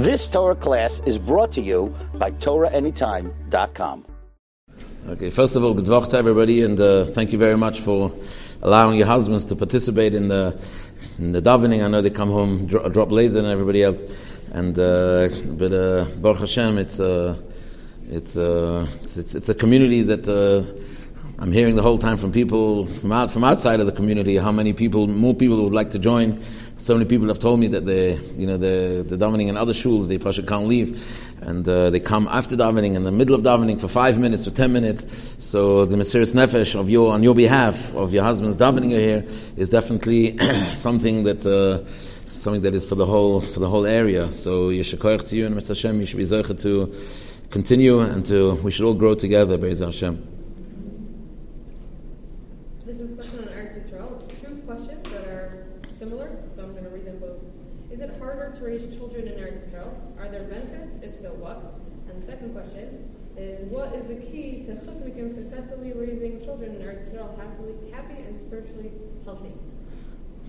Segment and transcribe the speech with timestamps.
[0.00, 4.06] This Torah class is brought to you by TorahAnytime.com.
[5.10, 8.10] Okay, first of all, good to everybody, and uh, thank you very much for
[8.62, 10.58] allowing your husbands to participate in the
[11.18, 11.84] in the davening.
[11.84, 14.06] I know they come home dro- drop later than everybody else,
[14.52, 15.28] and uh,
[15.58, 17.36] but uh, Baruch Hashem, it's uh,
[18.08, 20.26] it's, uh, it's, it's it's a community that.
[20.26, 20.64] Uh,
[21.42, 24.52] I'm hearing the whole time from people from out, from outside of the community how
[24.52, 26.42] many people, more people would like to join.
[26.80, 29.74] So many people have told me that they, you know, the the davening in other
[29.74, 30.90] shuls, they probably can't leave,
[31.42, 34.50] and uh, they come after davening in the middle of davening for five minutes for
[34.50, 35.36] ten minutes.
[35.38, 39.26] So the Mesiris Nefesh of your on your behalf of your husband's davening here
[39.58, 40.38] is definitely
[40.74, 41.44] something that.
[41.44, 41.84] Uh,
[42.30, 44.32] something that is for the whole for the whole area.
[44.32, 45.68] So Yeshikoyach to you and Mr.
[45.70, 46.94] Hashem, you should be to
[47.50, 50.39] continue and to we should all grow together, Be'ez Hashem.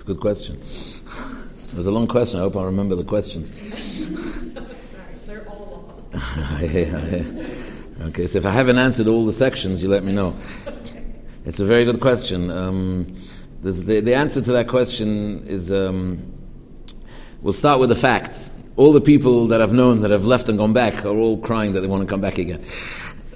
[0.02, 0.60] It's a good question.
[1.70, 2.40] It was a long question.
[2.40, 3.52] I hope I remember the questions.
[5.28, 7.46] They're all long.
[8.08, 10.36] okay, so if I haven't answered all the sections, you let me know.
[11.46, 12.50] It's a very good question.
[12.50, 13.14] Um,
[13.62, 16.34] the, the answer to that question is um,
[17.44, 18.50] we'll start with the facts.
[18.78, 21.74] All the people that I've known that have left and gone back are all crying
[21.74, 22.66] that they want to come back again.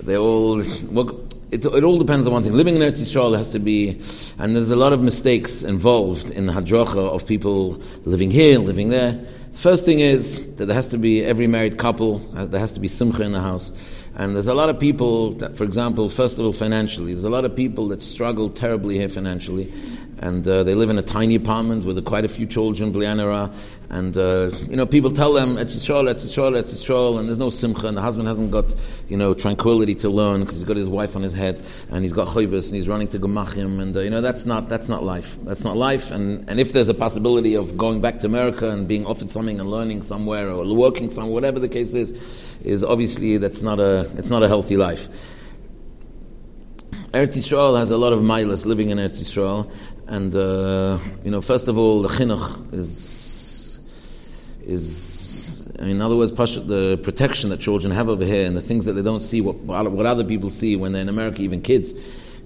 [0.02, 0.64] They're all.
[0.90, 2.54] Well, it, it, all depends on one thing.
[2.54, 4.02] Living in Eretz Yisrael has to be,
[4.40, 8.90] and there's a lot of mistakes involved in the hadracha of people living here, living
[8.90, 9.26] there.
[9.54, 12.80] First thing is that there has to be every married couple, uh, there has to
[12.80, 13.72] be simcha in the house.
[14.18, 17.30] And there's a lot of people that, for example, first of all, financially, there's a
[17.30, 19.72] lot of people that struggle terribly here financially.
[20.20, 23.54] And uh, they live in a tiny apartment with quite a few children, blianara.
[23.90, 27.38] And, uh, you know, people tell them, it's Yisrael, it's Yisrael, it's Yisrael, and there's
[27.38, 28.74] no simcha, and the husband hasn't got,
[29.10, 32.14] you know, tranquility to learn because he's got his wife on his head, and he's
[32.14, 35.04] got chayvus, and he's running to Gemachim, and, uh, you know, that's not, that's not
[35.04, 35.38] life.
[35.44, 36.12] That's not life.
[36.12, 39.60] And, and if there's a possibility of going back to America and being offered something
[39.60, 44.10] and learning somewhere or working somewhere, whatever the case is, is obviously that's not a,
[44.18, 45.10] it's not a healthy life.
[47.12, 49.72] Eretz Yisrael has a lot of milas living in Eretz Yisrael,
[50.08, 53.82] and uh, you know, first of all, the chinuch is
[54.66, 55.26] is
[55.80, 59.02] in other words, the protection that children have over here and the things that they
[59.02, 61.94] don't see, what, what other people see when they're in America, even kids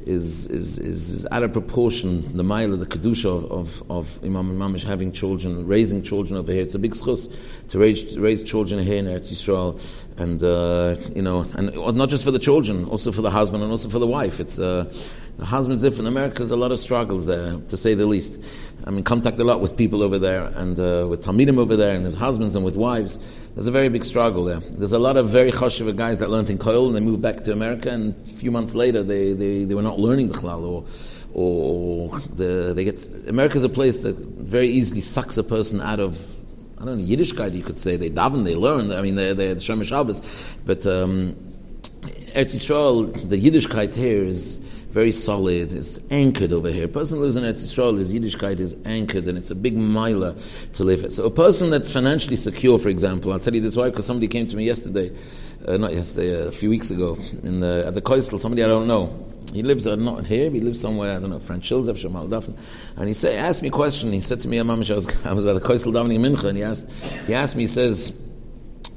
[0.05, 2.35] is, is, is, is out of proportion.
[2.35, 6.51] The mile of the kedusha of, of, of Imam Mamish having children, raising children over
[6.51, 6.61] here.
[6.61, 7.31] It's a big schus
[7.69, 9.79] to raise, to raise children here in Eretz Yisrael,
[10.17, 13.71] and uh, you know, and not just for the children, also for the husband and
[13.71, 14.39] also for the wife.
[14.39, 14.91] It's uh,
[15.39, 16.39] the husband's if in America.
[16.39, 18.43] There's a lot of struggles there, to say the least.
[18.83, 21.95] I'm in contact a lot with people over there, and uh, with talmidim over there,
[21.95, 23.19] and with husbands and with wives.
[23.55, 24.59] There's a very big struggle there.
[24.59, 27.37] There's a lot of very chashiva guys that learned in Koil and they moved back
[27.45, 30.85] to America, and a few months later they, they, they were not learning Bichlal, or,
[31.33, 33.07] or the, they get.
[33.27, 36.35] America's a place that very easily sucks a person out of
[36.81, 37.95] I don't know, Yiddishkeit, you could say.
[37.97, 38.91] They daven, they learn.
[38.91, 40.21] I mean, they're, they're the Shem Shabbos.
[40.65, 41.35] But um,
[42.33, 45.73] Eretz Yisrael, the Yiddishkeit here is very solid.
[45.73, 46.85] It's anchored over here.
[46.85, 49.77] A person who lives in Eretz Yisrael, his Yiddishkeit is anchored, and it's a big
[49.77, 50.35] miler
[50.73, 51.13] to live it.
[51.13, 54.27] So a person that's financially secure, for example, I'll tell you this why, because somebody
[54.27, 55.15] came to me yesterday,
[55.67, 58.67] uh, not yesterday, uh, a few weeks ago, in the, at the Koistel, somebody I
[58.67, 59.25] don't know.
[59.53, 62.57] He lives uh, not here, he lives somewhere, I don't know, French Hills, Shamal Dafn.
[62.97, 64.11] And he said, asked me a question.
[64.11, 64.89] He said to me, I was,
[65.25, 66.91] I was by the Davening in Mincha, and he asked,
[67.27, 68.19] he asked me, he says,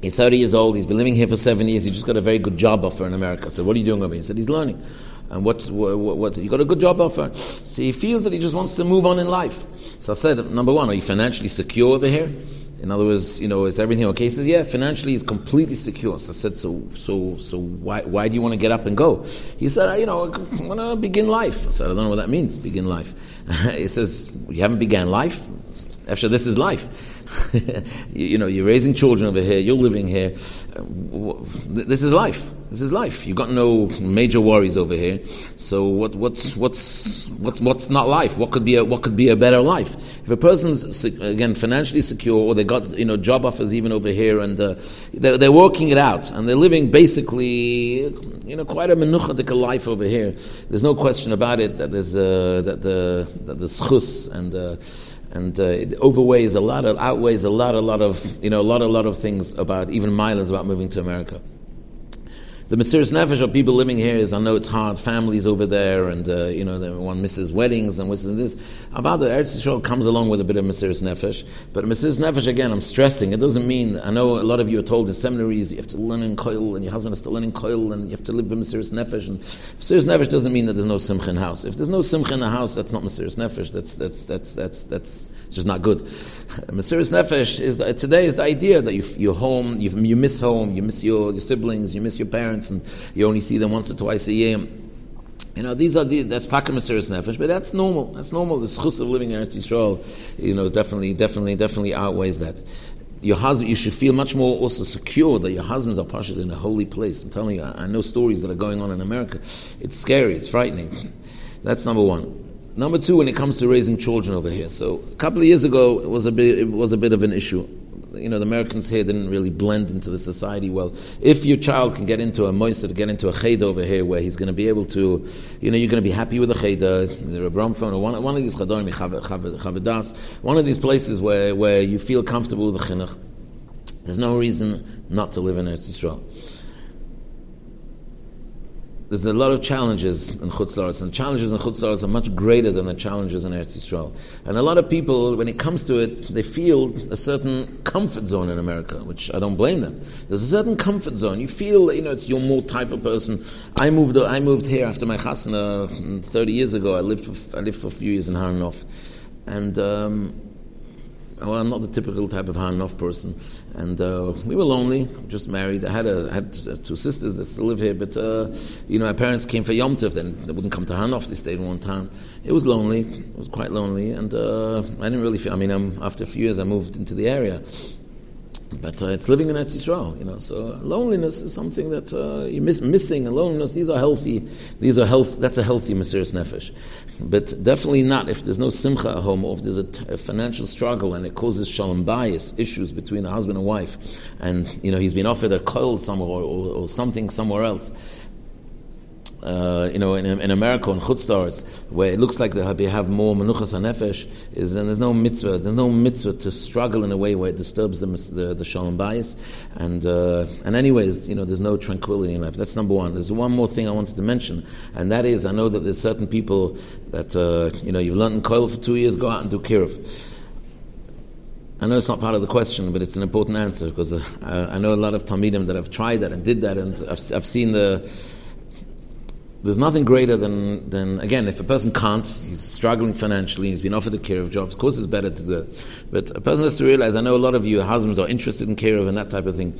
[0.03, 0.75] He's 30 years old.
[0.75, 1.85] He's been living here for seven years.
[1.85, 3.49] He just got a very good job offer in America.
[3.49, 4.21] So what are you doing over here?
[4.21, 4.83] He said, he's learning.
[5.29, 7.31] And what, what, what, you got a good job offer.
[7.33, 9.65] So he feels that he just wants to move on in life.
[9.99, 12.31] So I said, number one, are you financially secure over here?
[12.83, 14.25] In other words, you know, is everything okay?
[14.25, 16.19] He says, yeah, financially he's completely secure.
[16.19, 18.97] So I said, so, so, so why, why do you want to get up and
[18.97, 19.23] go?
[19.57, 21.65] He said, you know, I want to begin life.
[21.65, 23.15] I said, I don't know what that means, begin life.
[23.71, 25.47] he says, you haven't began life?
[26.09, 27.12] After this is life.
[28.13, 30.29] you, know, you're raising children over here, you're living here.
[30.29, 32.51] This is life.
[32.69, 33.27] This is life.
[33.27, 35.19] You've got no major worries over here.
[35.57, 38.39] So what, what's, what's, what's, what's not life?
[38.39, 39.95] What could be a, what could be a better life?
[40.23, 44.09] If a person's, again, financially secure, or they got, you know, job offers even over
[44.09, 44.75] here, and uh,
[45.13, 48.07] they're, they're working it out, and they're living basically,
[48.43, 50.31] you know, quite a menuchadik life over here.
[50.71, 54.77] There's no question about it that there's, uh, that the, that the schus and, uh,
[55.33, 58.61] and uh, it overweighs a lot of outweighs a lot a lot of you know
[58.61, 61.41] a lot a lot of things about even miles about moving to America.
[62.73, 66.09] The Mesiris Nefesh of people living here is, I know it's hard, families over there,
[66.09, 68.63] and, uh, you know, one misses weddings and misses this.
[68.93, 71.47] About the Eretz Yisrael comes along with a bit of Mesiris Nefesh.
[71.71, 74.79] But Mesiris Nefesh, again, I'm stressing, it doesn't mean, I know a lot of you
[74.79, 77.29] are told in seminaries, you have to learn in Koil, and your husband has to
[77.29, 79.27] learn in Koil, and you have to live with Mesiris Nefesh.
[79.27, 81.65] And Mesiris Nefesh doesn't mean that there's no Simcha in the house.
[81.65, 83.71] If there's no Simcha in the house, that's not Mesiris Nefesh.
[83.71, 85.99] That's, that's, that's, that's, that's, it's just not good.
[86.73, 90.39] Mesiris Nefesh is, the, today is the idea that you, you're home, you, you miss
[90.39, 92.83] home, you miss your, your siblings, you miss your parents, and
[93.13, 94.57] you only see them once or twice a year.
[95.55, 98.13] You know, these are the, that's Mesiris Nefesh, but that's normal.
[98.13, 98.59] That's normal.
[98.59, 100.03] The schus of living in Eretz Yisrael,
[100.39, 102.59] you know, definitely, definitely, definitely outweighs that.
[103.21, 106.49] Your husband, you should feel much more also secure that your husbands are partially in
[106.49, 107.21] a holy place.
[107.21, 109.37] I'm telling you, I, I know stories that are going on in America.
[109.79, 110.35] It's scary.
[110.35, 111.13] It's frightening.
[111.63, 112.42] That's number one.
[112.75, 114.69] Number two, when it comes to raising children over here.
[114.69, 117.23] So a couple of years ago, it was a bit, it was a bit of
[117.23, 117.67] an issue
[118.15, 120.93] you know, the Americans here didn't really blend into the society well.
[121.21, 124.21] If your child can get into a moister, get into a cheder over here, where
[124.21, 125.27] he's going to be able to,
[125.61, 128.35] you know, you're going to be happy with the cheder, the Bramthon, or one, one
[128.35, 132.93] of these chadorim, chavadas, one of these places where, where you feel comfortable with the
[132.93, 133.17] chinuch,
[134.03, 136.21] there's no reason not to live in Eretz Yisrael
[139.13, 142.87] there's a lot of challenges in Chutz and challenges in Chutz are much greater than
[142.87, 144.11] the challenges in Eretz Yisrael.
[144.43, 148.25] And a lot of people, when it comes to it, they feel a certain comfort
[148.25, 150.03] zone in America, which I don't blame them.
[150.29, 151.39] There's a certain comfort zone.
[151.39, 153.43] You feel, you know, it's your more type of person.
[153.79, 156.95] I moved, I moved here after my chasana 30 years ago.
[156.95, 158.83] I lived for, I lived for a few years in Har Nof.
[159.45, 160.42] And um,
[161.39, 163.39] well, I'm not the typical type of Hanof person,
[163.75, 165.85] and uh, we were lonely, just married.
[165.85, 168.49] I had a had two sisters that still live here, but uh,
[168.87, 171.27] you know, my parents came for Yom Tov, then they wouldn't come to Hanof.
[171.27, 172.09] They stayed in one town.
[172.43, 173.01] It was lonely.
[173.01, 175.53] It was quite lonely, and uh, I didn't really feel.
[175.53, 177.61] I mean, I'm, after a few years, I moved into the area,
[178.81, 180.37] but uh, it's living in Eretz Yisrael, you know.
[180.37, 183.27] So loneliness is something that uh, you're miss, missing.
[183.27, 184.47] And loneliness, these are healthy.
[184.79, 185.39] These are health.
[185.39, 186.71] That's a healthy Mesiris Nefesh.
[187.19, 190.17] But definitely not if there's no simcha at home, or if there's a, t- a
[190.17, 193.97] financial struggle and it causes shalom bias issues between the husband and wife,
[194.39, 197.91] and you know he's been offered a coil somewhere or, or, or something somewhere else
[199.43, 203.35] uh, you know, in, in America, in Chutzlaritz, where it looks like they have more
[203.35, 207.35] menuchas hanefesh, is and there's no mitzvah, there's no mitzvah to struggle in a way
[207.35, 209.35] where it disturbs the the, the shalom bias,
[209.75, 212.53] and uh, and anyways, you know, there's no tranquility in life.
[212.53, 213.15] That's number one.
[213.15, 215.99] There's one more thing I wanted to mention, and that is, I know that there's
[215.99, 216.77] certain people
[217.11, 219.59] that uh, you know you've learned in koil for two years, go out and do
[219.59, 220.29] kiruv.
[221.81, 224.69] I know it's not part of the question, but it's an important answer because uh,
[224.71, 227.19] I know a lot of Talmidim that have tried that and did that, and I've,
[227.33, 228.09] I've seen the
[229.63, 233.93] there's nothing greater than, than, again, if a person can't, he's struggling financially, he's been
[233.93, 235.85] offered a kiruv job, of course it's better to do it.
[236.11, 238.67] But a person has to realize, I know a lot of you husbands are interested
[238.67, 239.73] in kiruv and that type of thing.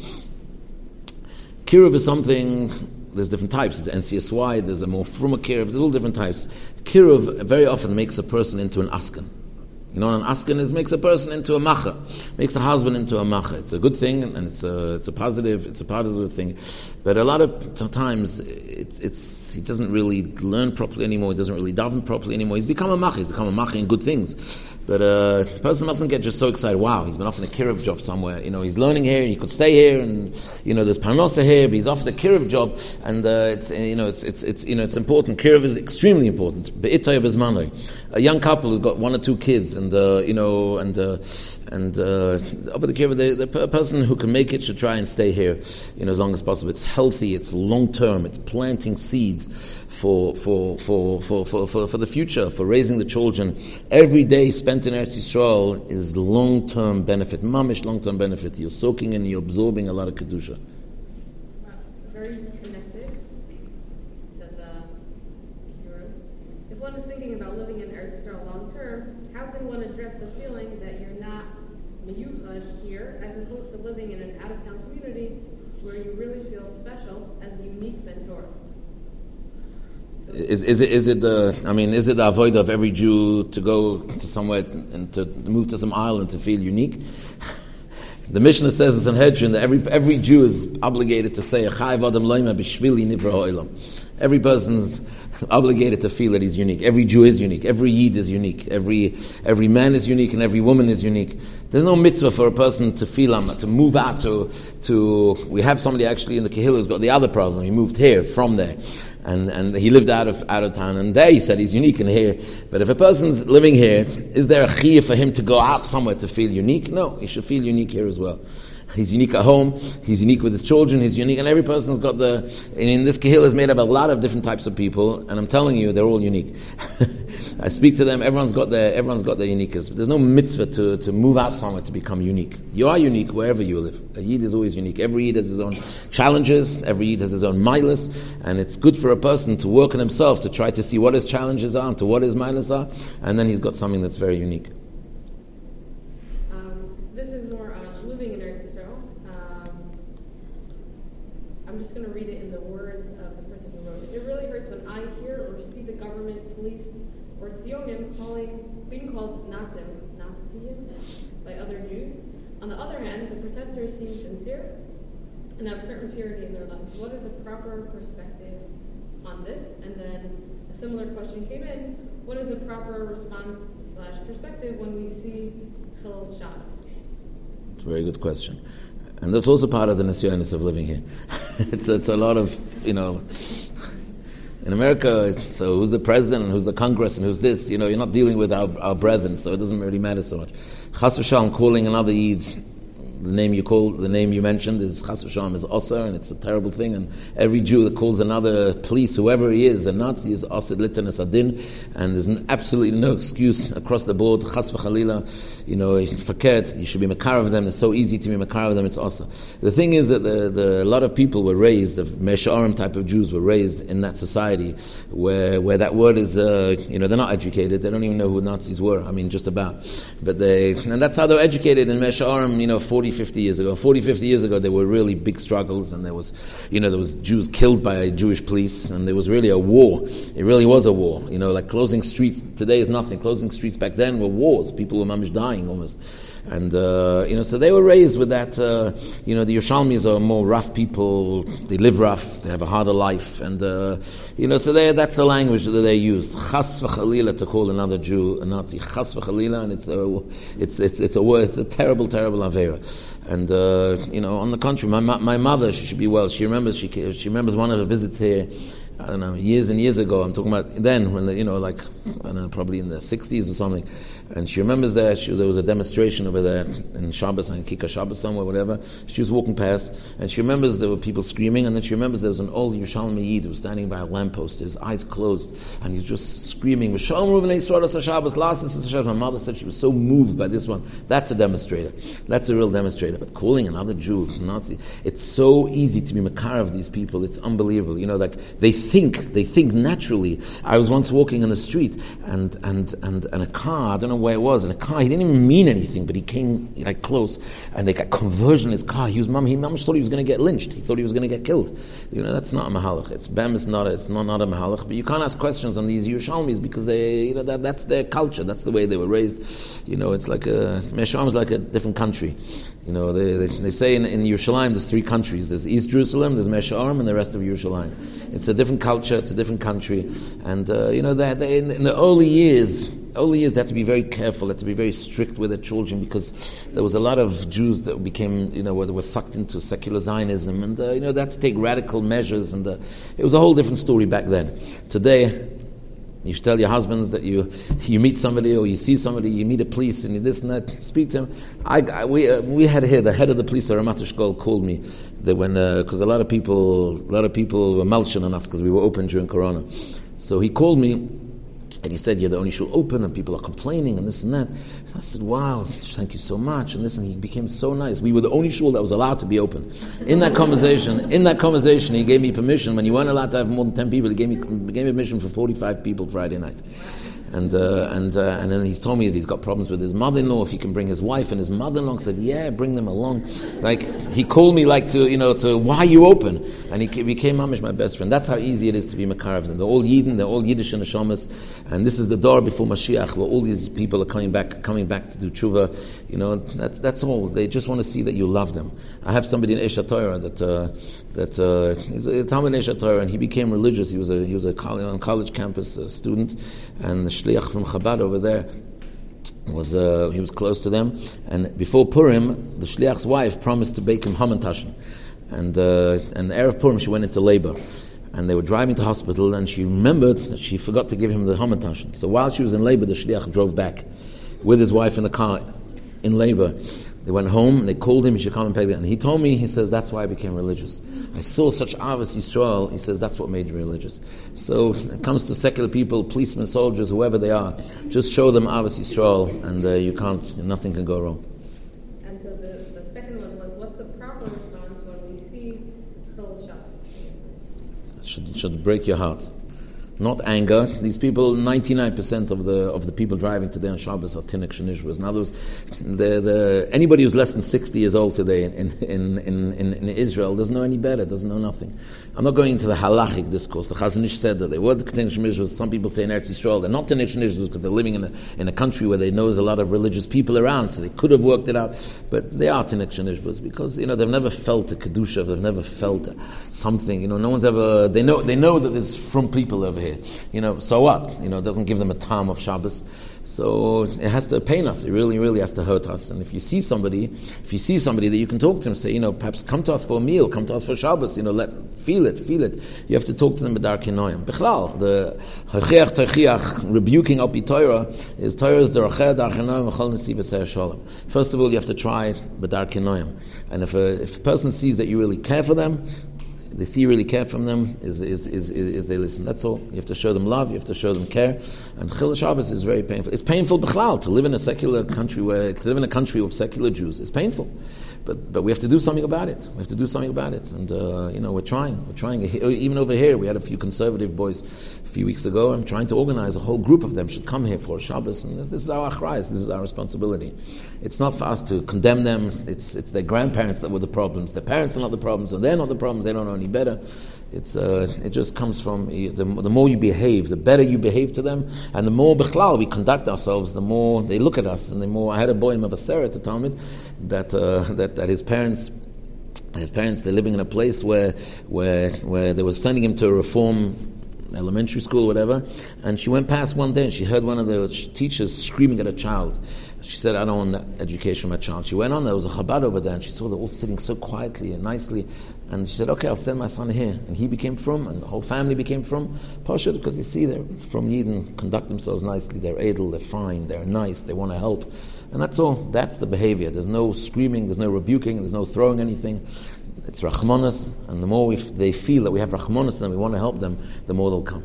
[1.66, 2.72] Kiruv is something,
[3.14, 3.84] there's different types.
[3.84, 6.48] There's NCSY, there's a more fruma kiruv, there's all different types.
[6.84, 9.28] Kiruv very often makes a person into an askan.
[9.94, 11.96] You know, an askin is makes a person into a macha,
[12.40, 13.60] makes a husband into a macha.
[13.60, 16.58] It's a good thing and it's a, it's a positive, it's a positive thing.
[17.04, 21.32] But a lot of times, it's, it's, he doesn't really learn properly anymore.
[21.34, 22.58] He doesn't really daven properly anymore.
[22.58, 23.18] He's become a macha.
[23.18, 24.36] He's become a macha in good things.
[24.86, 26.78] But uh, a person mustn't get just so excited.
[26.78, 28.42] Wow, he's been offered a kiruv job somewhere.
[28.44, 29.24] You know, he's learning here.
[29.24, 30.36] He could stay here, and
[30.66, 31.70] you know, there's parnosa here.
[31.70, 34.76] But he's offered a kiruv job, and uh, it's you know, it's, it's, it's you
[34.76, 35.40] know, it's important.
[35.40, 36.72] Kiruv is extremely important.
[38.12, 41.18] A young couple who's got one or two kids, and uh, you know, and uh,
[41.74, 42.38] and uh,
[42.72, 45.60] over the kiruv, the, the person who can make it should try and stay here,
[45.98, 46.70] you know, as long as possible.
[46.70, 47.34] It's healthy.
[47.34, 48.28] It's long term.
[48.28, 49.48] It's planting seeds
[49.90, 53.58] for for, for, for, for, for, for the future, for raising the children.
[53.90, 58.60] Every day spent in Eretz Yisrael is long term benefit, mamish long term benefit.
[58.60, 60.60] You're soaking and you're absorbing a lot of kedusha.
[62.12, 63.18] Very connected.
[64.38, 69.66] Said the If one is thinking about living in Eretz Yisrael long term, how can
[69.66, 71.46] one address the feeling that you're not
[72.06, 75.40] miyuchad here, as opposed to living in an out of town community
[75.82, 78.46] where you really feel special as a unique mentor?
[80.34, 83.44] Is, is, it, is it the, I mean, is it the avoid of every Jew
[83.50, 87.02] to go to somewhere and to move to some island to feel unique?
[88.30, 91.66] The Mishnah says in Sanhedrin that every, every Jew is obligated to say,
[94.20, 95.02] Every person's
[95.52, 96.82] obligated to feel that he's unique.
[96.82, 97.66] Every Jew is unique.
[97.66, 98.70] Every Yid is unique.
[98.70, 101.38] Every, every man is unique and every woman is unique.
[101.70, 104.50] There's no mitzvah for a person to feel, um, to move out to,
[104.84, 107.64] to, we have somebody actually in the Kehillah who's got the other problem.
[107.64, 108.78] He moved here from there
[109.26, 112.00] and, and he lived out of, out of town, and there he said he's unique
[112.00, 112.38] in here.
[112.70, 115.86] But if a person's living here, is there a chiyah for him to go out
[115.86, 116.90] somewhere to feel unique?
[116.92, 118.40] No, he should feel unique here as well.
[118.96, 119.80] He's unique at home.
[120.04, 121.02] He's unique with his children.
[121.02, 122.44] He's unique, and every person's got the.
[122.76, 125.40] In this kahil is made up of a lot of different types of people, and
[125.40, 126.56] I'm telling you, they're all unique.
[127.66, 128.22] I speak to them.
[128.22, 129.88] Everyone's got their everyone's got their uniqueness.
[129.88, 132.58] But There's no mitzvah to, to move out somewhere to become unique.
[132.74, 134.18] You are unique wherever you live.
[134.18, 135.00] A yid is always unique.
[135.00, 135.78] Every yid has his own
[136.12, 136.84] challenges.
[136.84, 140.00] Every yid has his own milas, and it's good for a person to work on
[140.02, 142.92] himself to try to see what his challenges are and to what his milas are,
[143.22, 144.68] and then he's got something that's very unique.
[146.52, 148.98] Um, this is more on living in Eretz Yisrael.
[149.30, 149.70] Um,
[151.70, 154.14] I'm just going to read it in the words of the person who wrote it.
[154.14, 156.88] It really hurts when I hear or see the government, police,
[157.44, 159.84] or Tzionim calling, being called Nazim,
[160.18, 160.90] Nazim
[161.44, 162.16] by other Jews.
[162.62, 164.78] On the other hand, the protesters seem sincere
[165.66, 166.98] and have certain purity in their lives.
[166.98, 168.60] What is the proper perspective
[169.26, 169.70] on this?
[169.82, 171.94] And then a similar question came in.
[172.26, 173.62] What is the proper response
[173.94, 175.54] slash perspective when we see
[176.02, 176.68] Chilul Shabbos?
[177.76, 178.60] It's a very good question.
[179.22, 181.02] And that's also part of the Nisyonis of living here.
[181.60, 183.22] it's, it's a lot of, you know,
[184.66, 187.70] in America, so who's the president and who's the Congress and who's this?
[187.70, 190.38] You know, you're not dealing with our, our brethren, so it doesn't really matter so
[190.38, 190.52] much.
[191.00, 192.42] Chas v'shalom, calling another Eid
[193.24, 196.30] the name you call, the name you mentioned is Chas v'shalom is Osir, and it's
[196.32, 196.94] a terrible thing.
[196.94, 201.20] And every Jew that calls another police, whoever he is, a Nazi, is Osir Litanis
[201.20, 201.60] Adin,
[201.96, 204.42] and there's absolutely no excuse across the board.
[204.42, 207.68] Chas v'chalila, you know, fakert, you should be makar of them.
[207.68, 208.86] It's so easy to be makar of them.
[208.86, 209.28] It's Osir.
[209.62, 212.96] The thing is that the, the, a lot of people were raised, the Mesharim type
[212.96, 214.72] of Jews were raised in that society
[215.10, 217.82] where where that word is, uh, you know, they're not educated.
[217.82, 219.04] They don't even know who Nazis were.
[219.04, 219.88] I mean, just about.
[220.22, 223.76] But they, and that's how they're educated in Mesharim, you know, 40, 50 years ago.
[223.76, 227.00] 40, 50 years ago, there were really big struggles, and there was, you know, there
[227.00, 230.02] was Jews killed by Jewish police, and there was really a war.
[230.36, 231.22] It really was a war.
[231.30, 233.20] You know, like closing streets today is nothing.
[233.20, 234.72] Closing streets back then were wars.
[234.72, 235.98] People were mamish dying almost.
[236.46, 238.92] And, uh, you know, so they were raised with that, uh,
[239.26, 242.92] you know, the Yerushalmis are more rough people, they live rough, they have a harder
[242.92, 243.98] life, and, uh,
[244.36, 246.34] you know, so they, that's the language that they used.
[246.52, 248.80] Chas v'chalila to call another Jew a Nazi.
[248.80, 252.78] Chas v'chalila, and it's a, it's, it's, it's a word, it's a terrible, terrible avera.
[253.30, 256.46] And, uh, you know, on the contrary, my, my mother, she should be well, she
[256.46, 258.50] remembers, she, she remembers one of her visits here,
[259.00, 260.22] I don't know, years and years ago.
[260.24, 263.50] I'm talking about then, when you know, like I don't know, probably in the '60s
[263.50, 263.88] or something.
[264.36, 267.88] And she remembers that she, there was a demonstration over there in Shabbos and Kika
[267.88, 268.80] Shabbos somewhere, whatever.
[269.06, 272.22] She was walking past, and she remembers there were people screaming, and then she remembers
[272.22, 275.56] there was an old Yerushalmi Yid who was standing by a lamppost, his eyes closed,
[275.84, 279.78] and he was just screaming, "Shalom Ruben Shabbos, last Shabbos." My mother said she was
[279.78, 280.84] so moved by this one.
[281.08, 281.94] That's a demonstrator.
[282.28, 283.20] That's a real demonstrator.
[283.20, 287.24] But calling another Jew Nazi, it's so easy to be makar of these people.
[287.24, 288.00] It's unbelievable.
[288.00, 290.40] You know, like they think, they think naturally.
[290.64, 293.94] I was once walking in the street, and and and and a car.
[293.94, 295.02] I don't know where it was in a car.
[295.02, 297.38] He didn't even mean anything, but he came like close,
[297.76, 299.08] and they got conversion in his car.
[299.08, 299.46] He was mom.
[299.46, 300.74] He mom thought he was going to get lynched.
[300.74, 301.78] He thought he was going to get killed.
[302.12, 303.12] You know, that's not a mahalach.
[303.12, 303.54] It's bem.
[303.54, 303.86] It's not.
[303.86, 304.88] A, it's not not a mahalach.
[304.88, 308.04] But you can't ask questions on these Yerushalmis because they, you know, that, that's their
[308.04, 308.44] culture.
[308.44, 309.88] That's the way they were raised.
[309.88, 312.36] You know, it's like a Mesham is like a different country.
[312.86, 315.48] You know, they, they, they, say in, in Yerushalayim there's three countries.
[315.48, 318.34] There's East Jerusalem, there's Mesha'arim, and the rest of Yerushalayim.
[318.34, 320.12] It's a different culture, it's a different country.
[320.44, 323.74] And, uh, you know, they, in, in, the early years, early years, they had to
[323.74, 326.94] be very careful, they had to be very strict with their children because there was
[326.94, 330.64] a lot of Jews that became, you know, were sucked into secular Zionism.
[330.64, 332.54] And, uh, you know, they had to take radical measures.
[332.54, 332.78] And uh,
[333.18, 334.60] it was a whole different story back then.
[334.90, 335.48] Today,
[336.24, 337.52] you should tell your husbands that you,
[337.82, 340.52] you meet somebody or you see somebody, you meet a police and you this and
[340.52, 341.36] that, speak to him.
[341.66, 344.78] I, I we, uh, we had here, the head of the police, Eshkol, called me
[345.24, 348.34] that when, because uh, a lot of people, a lot of people were melching on
[348.34, 349.64] us because we were open during Corona.
[350.18, 351.10] So he called me
[351.84, 354.34] and he said, You're the only shul open, and people are complaining, and this and
[354.34, 354.48] that.
[354.96, 356.76] I said, Wow, thank you so much.
[356.76, 358.02] And this, and he became so nice.
[358.02, 359.72] We were the only shul that was allowed to be open.
[360.06, 362.76] In that conversation, in that conversation, he gave me permission.
[362.76, 364.36] When you weren't allowed to have more than 10 people, he gave me,
[364.72, 366.62] gave me permission for 45 people Friday night.
[367.34, 369.92] And, uh, and, uh, and then he's told me that he's got problems with his
[369.92, 371.32] mother-in-law, if he can bring his wife.
[371.32, 373.28] And his mother-in-law said, yeah, bring them along.
[373.62, 376.46] Like, he called me like to, you know, to, why you open?
[376.72, 378.12] And he became Amish, my best friend.
[378.12, 379.58] That's how easy it is to be Makar of them.
[379.58, 381.28] They're all Yidden, they're all Yiddish and Hashamas.
[381.72, 384.86] And this is the door before Mashiach, where all these people are coming back, coming
[384.86, 386.12] back to do tshuva.
[386.12, 387.30] You know, that's, that's all.
[387.30, 388.72] They just want to see that you love them.
[389.04, 390.68] I have somebody in Esha Torah that, uh,
[391.14, 393.92] that uh, he's a Talmud Torah, and he became religious.
[393.92, 396.40] He was a, he was a college, on college campus student,
[396.82, 398.48] and the shliach from Chabad over there
[399.48, 401.00] was uh, he was close to them.
[401.28, 404.74] And before Purim, the shliach's wife promised to bake him hamantashen.
[405.30, 407.56] And uh, and erev Purim, she went into labor.
[408.14, 411.26] And they were driving to hospital, and she remembered that she forgot to give him
[411.26, 411.96] the hamantashen.
[411.96, 413.86] So while she was in labor, the shliach drove back
[414.44, 415.42] with his wife in the car
[416.04, 416.54] in labor
[417.06, 418.78] They went home and they called him, he should come and pay them.
[418.78, 420.82] And he told me, he says, that's why I became religious.
[421.16, 424.00] I saw such Ahavas Yisrael, he says, that's what made me religious.
[424.36, 427.58] So it comes to secular people, policemen, soldiers, whoever they are,
[427.90, 431.26] just show them Ahavas Yisrael and uh, you can't, nothing can go wrong.
[432.06, 435.62] And so the, the second one was, what's the proper response when we see
[436.16, 438.08] Chilul Shabbos?
[438.08, 439.30] Should, should break your heart
[440.00, 440.66] not anger.
[440.66, 444.98] These people, 99% of the of the people driving today on Shabbos are Tinnik Shanishwas.
[444.98, 445.32] In other words,
[445.80, 449.90] the, the, anybody who's less than 60 years old today in, in, in, in, in
[449.90, 451.78] Israel doesn't know any better, doesn't know nothing.
[452.16, 453.70] I'm not going into the halachic discourse.
[453.70, 455.48] The Chazon Ish said that they were Tinnik Shanishwas.
[455.48, 458.12] Some people say in Eretz Yisrael they're not Tinnik Shanishwas because they're living in a,
[458.38, 460.90] in a country where they know there's a lot of religious people around, so they
[460.90, 461.76] could have worked it out.
[462.10, 465.62] But they are Tinnik Shanishwas because, you know, they've never felt a Kedusha, they've never
[465.62, 466.10] felt
[466.50, 467.02] something.
[467.02, 469.83] You know, no one's ever, they know, they know that there's from people over here.
[470.32, 471.22] You know, so what?
[471.22, 472.84] You know, it doesn't give them a time of Shabbos.
[473.24, 474.84] So it has to pain us.
[474.84, 476.10] It really, really has to hurt us.
[476.10, 478.76] And if you see somebody, if you see somebody that you can talk to them,
[478.76, 481.16] say, you know, perhaps come to us for a meal, come to us for Shabbos,
[481.16, 482.62] you know, let feel it, feel it.
[482.88, 484.26] You have to talk to them with Kinoyim.
[484.26, 490.48] Bichlal, the Hachiach Techiach, rebuking Al Torah, is Torah is the Racheh Dar Kinoyim V'chol
[490.48, 490.86] Shalom.
[491.08, 493.18] First of all, you have to try B'dar Kinoyim.
[493.52, 495.88] And if a, if a person sees that you really care for them,
[496.54, 499.26] they see you really care from them is, is, is, is, they listen.
[499.26, 499.60] That's all.
[499.72, 501.40] You have to show them love, you have to show them care.
[501.78, 503.12] And Chilul Shabbos is very painful.
[503.12, 503.58] It's painful,
[503.98, 507.00] to live in a secular country where, to live in a country of secular Jews.
[507.00, 507.50] It's painful.
[508.06, 509.48] But, but we have to do something about it.
[509.54, 510.52] We have to do something about it.
[510.52, 511.88] And, uh, you know, we're trying.
[511.88, 512.24] We're trying.
[512.26, 515.54] Even over here, we had a few conservative boys a few weeks ago.
[515.54, 518.26] I'm trying to organize a whole group of them should come here for Shabbos.
[518.26, 519.30] And this is our achrayas.
[519.30, 520.36] This is our responsibility.
[520.82, 522.44] It's not for us to condemn them.
[522.46, 524.34] It's, it's their grandparents that were the problems.
[524.34, 526.04] Their parents are not the problems, and they're not the problems.
[526.04, 526.82] They don't know any better.
[527.34, 531.14] It's, uh, it just comes from the, the more you behave, the better you behave
[531.14, 534.70] to them, and the more bichlal we conduct ourselves, the more they look at us,
[534.70, 535.14] and the more.
[535.14, 536.60] I had a boy in Mavasera at the Talmud
[537.02, 538.72] that, uh, that, that his parents
[539.56, 541.12] his parents they're living in a place where
[541.48, 543.94] where where they were sending him to a reform
[544.36, 545.44] elementary school, or whatever.
[545.84, 548.88] And she went past one day and she heard one of the teachers screaming at
[548.88, 549.40] a child.
[549.82, 551.66] She said, I don't want that education for my child.
[551.66, 553.78] She went on, there was a Chabad over there, and she saw them all sitting
[553.78, 555.06] so quietly and nicely.
[555.54, 557.00] And she said, Okay, I'll send my son here.
[557.08, 559.20] And he became from, and the whole family became from.
[559.46, 562.40] Pasha, because you see, they're from Yidden, conduct themselves nicely.
[562.40, 564.72] They're able, they're fine, they're nice, they want to help.
[565.12, 565.54] And that's all.
[565.54, 566.50] That's the behavior.
[566.50, 569.26] There's no screaming, there's no rebuking, there's no throwing anything.
[569.86, 573.14] It's Rachmanis, and the more we they feel that we have Rachmanis and we want
[573.14, 574.42] to help them, the more they'll come.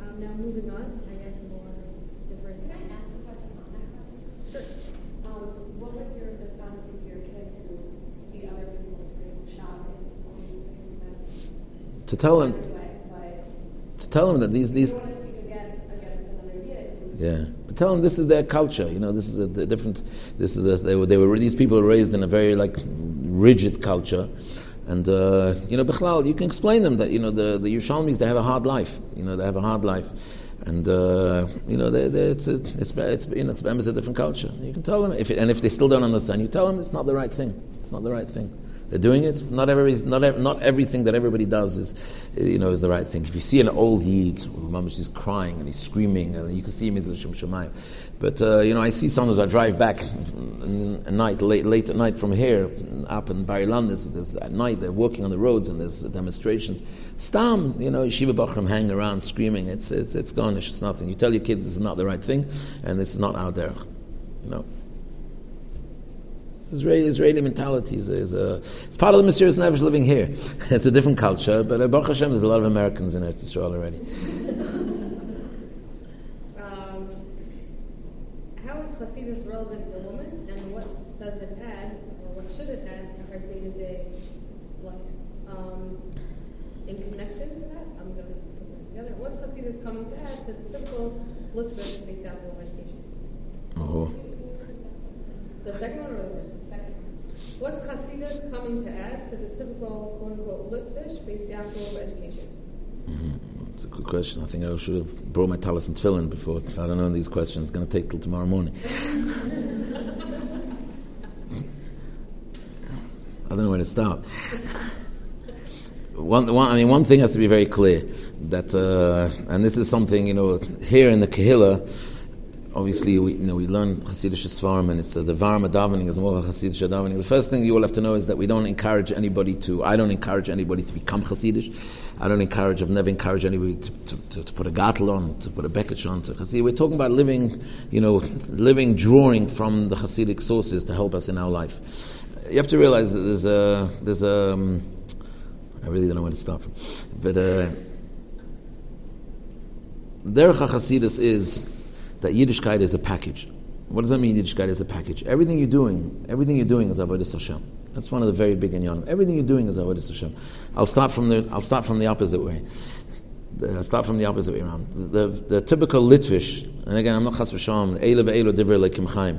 [0.00, 1.66] Um, now moving on, I guess more
[2.28, 2.62] different.
[2.70, 4.22] Can I ask a question on that question?
[4.52, 4.62] Sure.
[5.26, 7.80] Um, what would your response be to your kids who
[8.30, 11.16] see other people scream Shabbos, all these things that
[12.12, 12.54] To tell like,
[13.96, 14.92] to tell them that these, these
[17.16, 18.86] Yeah, but tell them this is their culture.
[18.86, 20.02] You know, this is a, a different.
[20.36, 22.76] This is a, they were they were these people were raised in a very like
[22.84, 24.28] rigid culture,
[24.86, 28.18] and uh, you know, Bechlal, you can explain them that you know the the Yerushalmis
[28.18, 29.00] they have a hard life.
[29.16, 30.10] You know, they have a hard life,
[30.66, 33.92] and uh, you know, they they it's a, it's it's you know it's, it's a
[33.94, 34.52] different culture.
[34.60, 36.78] You can tell them if it, and if they still don't understand, you tell them
[36.78, 37.58] it's not the right thing.
[37.80, 38.52] It's not the right thing.
[38.92, 39.50] They're doing it.
[39.50, 41.94] Not every, not not everything that everybody does is,
[42.36, 43.24] you know, is the right thing.
[43.24, 46.72] If you see an old yid, Mamash is crying and he's screaming, and you can
[46.72, 47.70] see him as L'Shem Shemayim.
[48.18, 51.96] But uh, you know, I see sometimes I drive back at night, late, late at
[51.96, 52.70] night from here,
[53.06, 56.82] up in Bar Ilan, there's, at night they're working on the roads and there's demonstrations.
[57.16, 59.68] Stam, you know, Yeshiva Bachram hang around screaming.
[59.68, 60.68] It's it's it's garnish.
[60.68, 61.08] It's nothing.
[61.08, 62.44] You tell your kids this is not the right thing,
[62.84, 63.72] and this is not out there.
[64.44, 64.64] You know.
[66.72, 70.30] Israeli, Israeli mentality is, is a, it's part of the Mesiris Nefesh living here.
[70.70, 73.42] it's a different culture, but uh, Baruch Hashem, there's a lot of Americans in Eretz
[73.44, 74.00] Israel already.
[76.58, 77.08] Um,
[78.66, 80.86] how is Hasidus relevant to a woman, and what
[81.20, 84.06] does it add, or what should it add to her day-to-day
[84.82, 84.94] life?
[85.48, 86.00] Um,
[86.88, 89.14] in connection to that, I'm going to put them together.
[89.18, 93.02] What's Hasidus coming to add to the typical Lutzvah based out education?
[93.76, 94.12] Oh.
[95.64, 96.51] The second one or the first.
[97.62, 102.48] What's Hasidus coming to add to the typical quote-unquote Litvish Bais Yaakov education?
[103.66, 104.42] That's a good question.
[104.42, 106.58] I think I should have brought my talis and tefillin before.
[106.58, 108.74] If I don't know these questions, it's going to take till tomorrow morning.
[113.46, 114.26] I don't know where to start.
[116.14, 118.00] One, one, I mean, one thing has to be very clear
[118.48, 121.88] that, uh, and this is something you know, here in the Kehillah,
[122.74, 126.18] obviously, we, you know, we learn Hasidic Svarim, and it's uh, the Varma davening is
[126.18, 127.16] more Hasidic davening.
[127.16, 129.84] The first thing you all have to know is that we don't encourage anybody to,
[129.84, 131.74] I don't encourage anybody to become Hasidic.
[132.20, 135.38] I don't encourage, I've never encouraged anybody to, to, to, to put a gatel on,
[135.40, 136.62] to put a bekach on, to Hasid.
[136.62, 138.16] We're talking about living, you know,
[138.48, 142.18] living, drawing from the Hasidic sources to help us in our life.
[142.48, 144.82] You have to realize that there's a, there's a, um,
[145.82, 146.72] I really don't know where to start from,
[147.20, 147.70] but uh,
[150.24, 151.81] Derech HaChasidus is
[152.22, 153.48] that Yiddishkeit is a package.
[153.88, 155.22] What does that mean, Yiddishkeit is a package?
[155.24, 157.62] Everything you're doing, everything you're doing is Avodah Hashem.
[157.90, 159.06] That's one of the very big inyanim.
[159.06, 160.34] Everything you're doing is Avodah Hashem.
[160.74, 162.62] I'll start from the, I'll start from the opposite way.
[163.62, 164.86] I'll start from the opposite way around.
[164.88, 169.12] The, the, the typical Litvish, and again, I'm not chas v'sham, Eile ve'elo divrei lekim
[169.12, 169.38] chaim,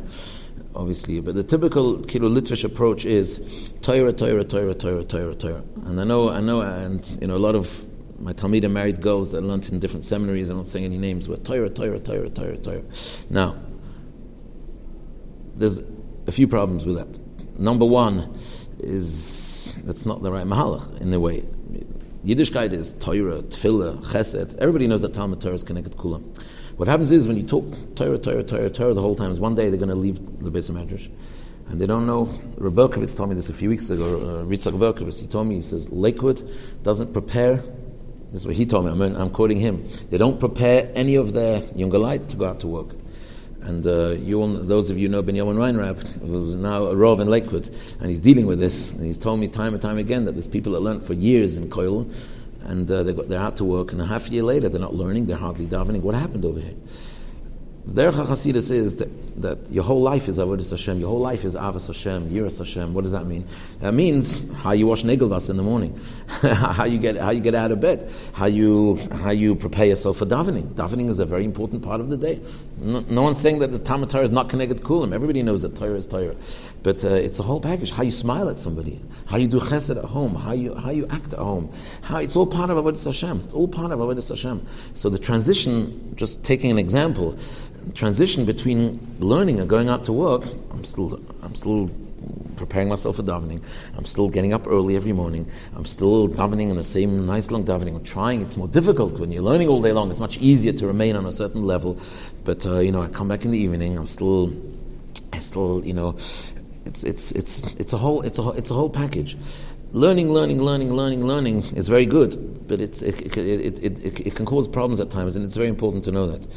[0.75, 5.63] obviously, but the typical kilo Litvish approach is Torah, Torah, Torah, Torah, Torah, Torah.
[5.85, 7.87] And I know, I know, and you know, a lot of
[8.19, 11.43] my Talmida married girls that learned in different seminaries, I'm not saying any names, but
[11.43, 12.83] Torah, Torah, Torah, Torah, Torah.
[13.29, 13.55] Now,
[15.55, 15.81] there's
[16.27, 17.59] a few problems with that.
[17.59, 18.37] Number one
[18.79, 21.43] is that's not the right mahalach in a way.
[22.25, 24.57] Yiddishkeit is Torah, Tefillah, Chesed.
[24.57, 26.23] Everybody knows that Talmud Torah is connected Kulam.
[26.77, 29.55] What happens is when you talk Torah, Torah, Torah, Torah the whole time, is one
[29.55, 31.11] day they're going to leave the base of Medrash.
[31.67, 32.25] And they don't know.
[32.55, 34.05] Rebelkovitz told me this a few weeks ago.
[34.05, 36.49] Uh, Ritzak Berkovitz, he told me, he says, Lakewood
[36.83, 37.63] doesn't prepare
[38.33, 38.91] this is what he told me.
[38.91, 39.87] I'm, I'm quoting him.
[40.09, 42.89] They don't prepare any of their younger light to go out to work.
[43.61, 47.29] And uh, you all, those of you know Benjamin Weinrab, who's now a Rov in
[47.29, 47.69] Lakewood,
[47.99, 48.91] and he's dealing with this.
[48.91, 51.57] And he's told me time and time again that there's people that learned for years
[51.57, 52.11] in Koil,
[52.63, 54.95] and uh, they got, they're out to work, and a half year later they're not
[54.95, 56.01] learning, they're hardly davening.
[56.01, 56.73] What happened over here?
[57.85, 61.43] The Derech HaChasidus is that, that your whole life is Avodah Hashem, your whole life
[61.43, 62.93] is Avos Hashem, Yiras Hashem.
[62.93, 63.45] What does that mean?
[63.81, 65.99] That means how you wash Negelvas in the morning,
[66.41, 70.17] how you get how you get out of bed, how you how you prepare yourself
[70.17, 70.73] for davening.
[70.75, 72.39] Davening is a very important part of the day.
[72.77, 75.13] No, no one's saying that the Talmud Torah is not connected to Kulam.
[75.13, 76.37] Everybody knows that Torah is Torah,
[76.83, 77.91] but uh, it's a whole package.
[77.91, 81.05] How you smile at somebody, how you do Chesed at home, how you how you
[81.09, 81.69] act at home,
[82.01, 83.41] how it's all part of Avodah Hashem.
[83.41, 84.65] It's all part of Avodah Hashem.
[84.93, 87.37] So the transition, just taking an example
[87.93, 91.89] transition between learning and going out to work, I'm still, I'm still
[92.55, 93.61] preparing myself for davening.
[93.97, 95.49] I'm still getting up early every morning.
[95.75, 97.95] I'm still davening in the same nice long davening.
[97.95, 98.41] I'm trying.
[98.41, 100.09] It's more difficult when you're learning all day long.
[100.09, 101.99] It's much easier to remain on a certain level.
[102.43, 103.97] But uh, you know, I come back in the evening.
[103.97, 104.53] I'm still,
[105.33, 106.15] I still, you know,
[106.85, 109.37] it's it's it's it's a whole it's a it's a whole package.
[109.91, 114.35] Learning, learning, learning, learning, learning is very good, but it's, it, it, it, it, it
[114.35, 116.47] can cause problems at times, and it's very important to know that.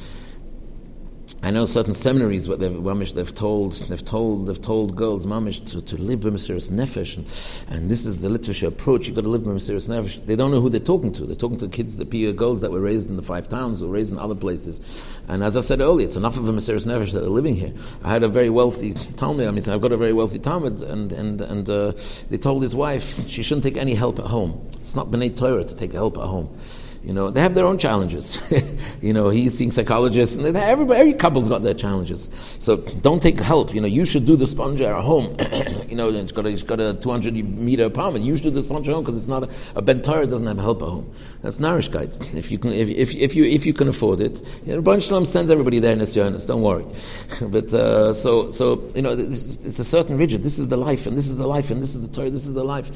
[1.47, 5.65] I know certain seminaries where they've, mamish, they've told they've told they've told girls mamish
[5.71, 7.25] to, to live b'mesiras nefesh, and,
[7.73, 9.07] and this is the Litvish approach.
[9.07, 10.27] You've got to live b'mesiras nefesh.
[10.27, 11.25] They don't know who they're talking to.
[11.25, 13.93] They're talking to kids, the peer girls that were raised in the five towns or
[13.93, 14.81] raised in other places.
[15.29, 17.75] And as I said earlier, it's enough of a b'mesiras nefesh that they're living here.
[18.03, 19.47] I had a very wealthy Talmud.
[19.47, 21.93] I mean, I've got a very wealthy Talmud, and and and uh,
[22.29, 24.69] they told his wife she shouldn't take any help at home.
[24.81, 26.59] It's not b'nei Torah to take help at home.
[27.07, 28.37] You know, they have their own challenges.
[29.01, 32.29] you know, he's seeing psychologists, and everybody, every couple's got their challenges.
[32.59, 33.73] So don't take help.
[33.73, 35.37] You know, you should do the sponge at home.
[35.88, 38.25] you know, it's got a, it's got a 200 meter apartment.
[38.25, 40.59] You should do the sponge at home because it's not a, a bentar doesn't have
[40.59, 41.14] help at home.
[41.42, 42.35] That's narishkeit.
[42.35, 45.05] If you can, if, if, if you if you can afford it, you know, Baruch
[45.05, 46.45] Shalom sends everybody there in Nisyonis.
[46.49, 46.87] Don't worry.
[47.40, 50.42] but uh, so so you know, it's a certain rigid.
[50.42, 52.31] This is the life, and this is the life, and this is the Torah.
[52.31, 52.90] This is the life.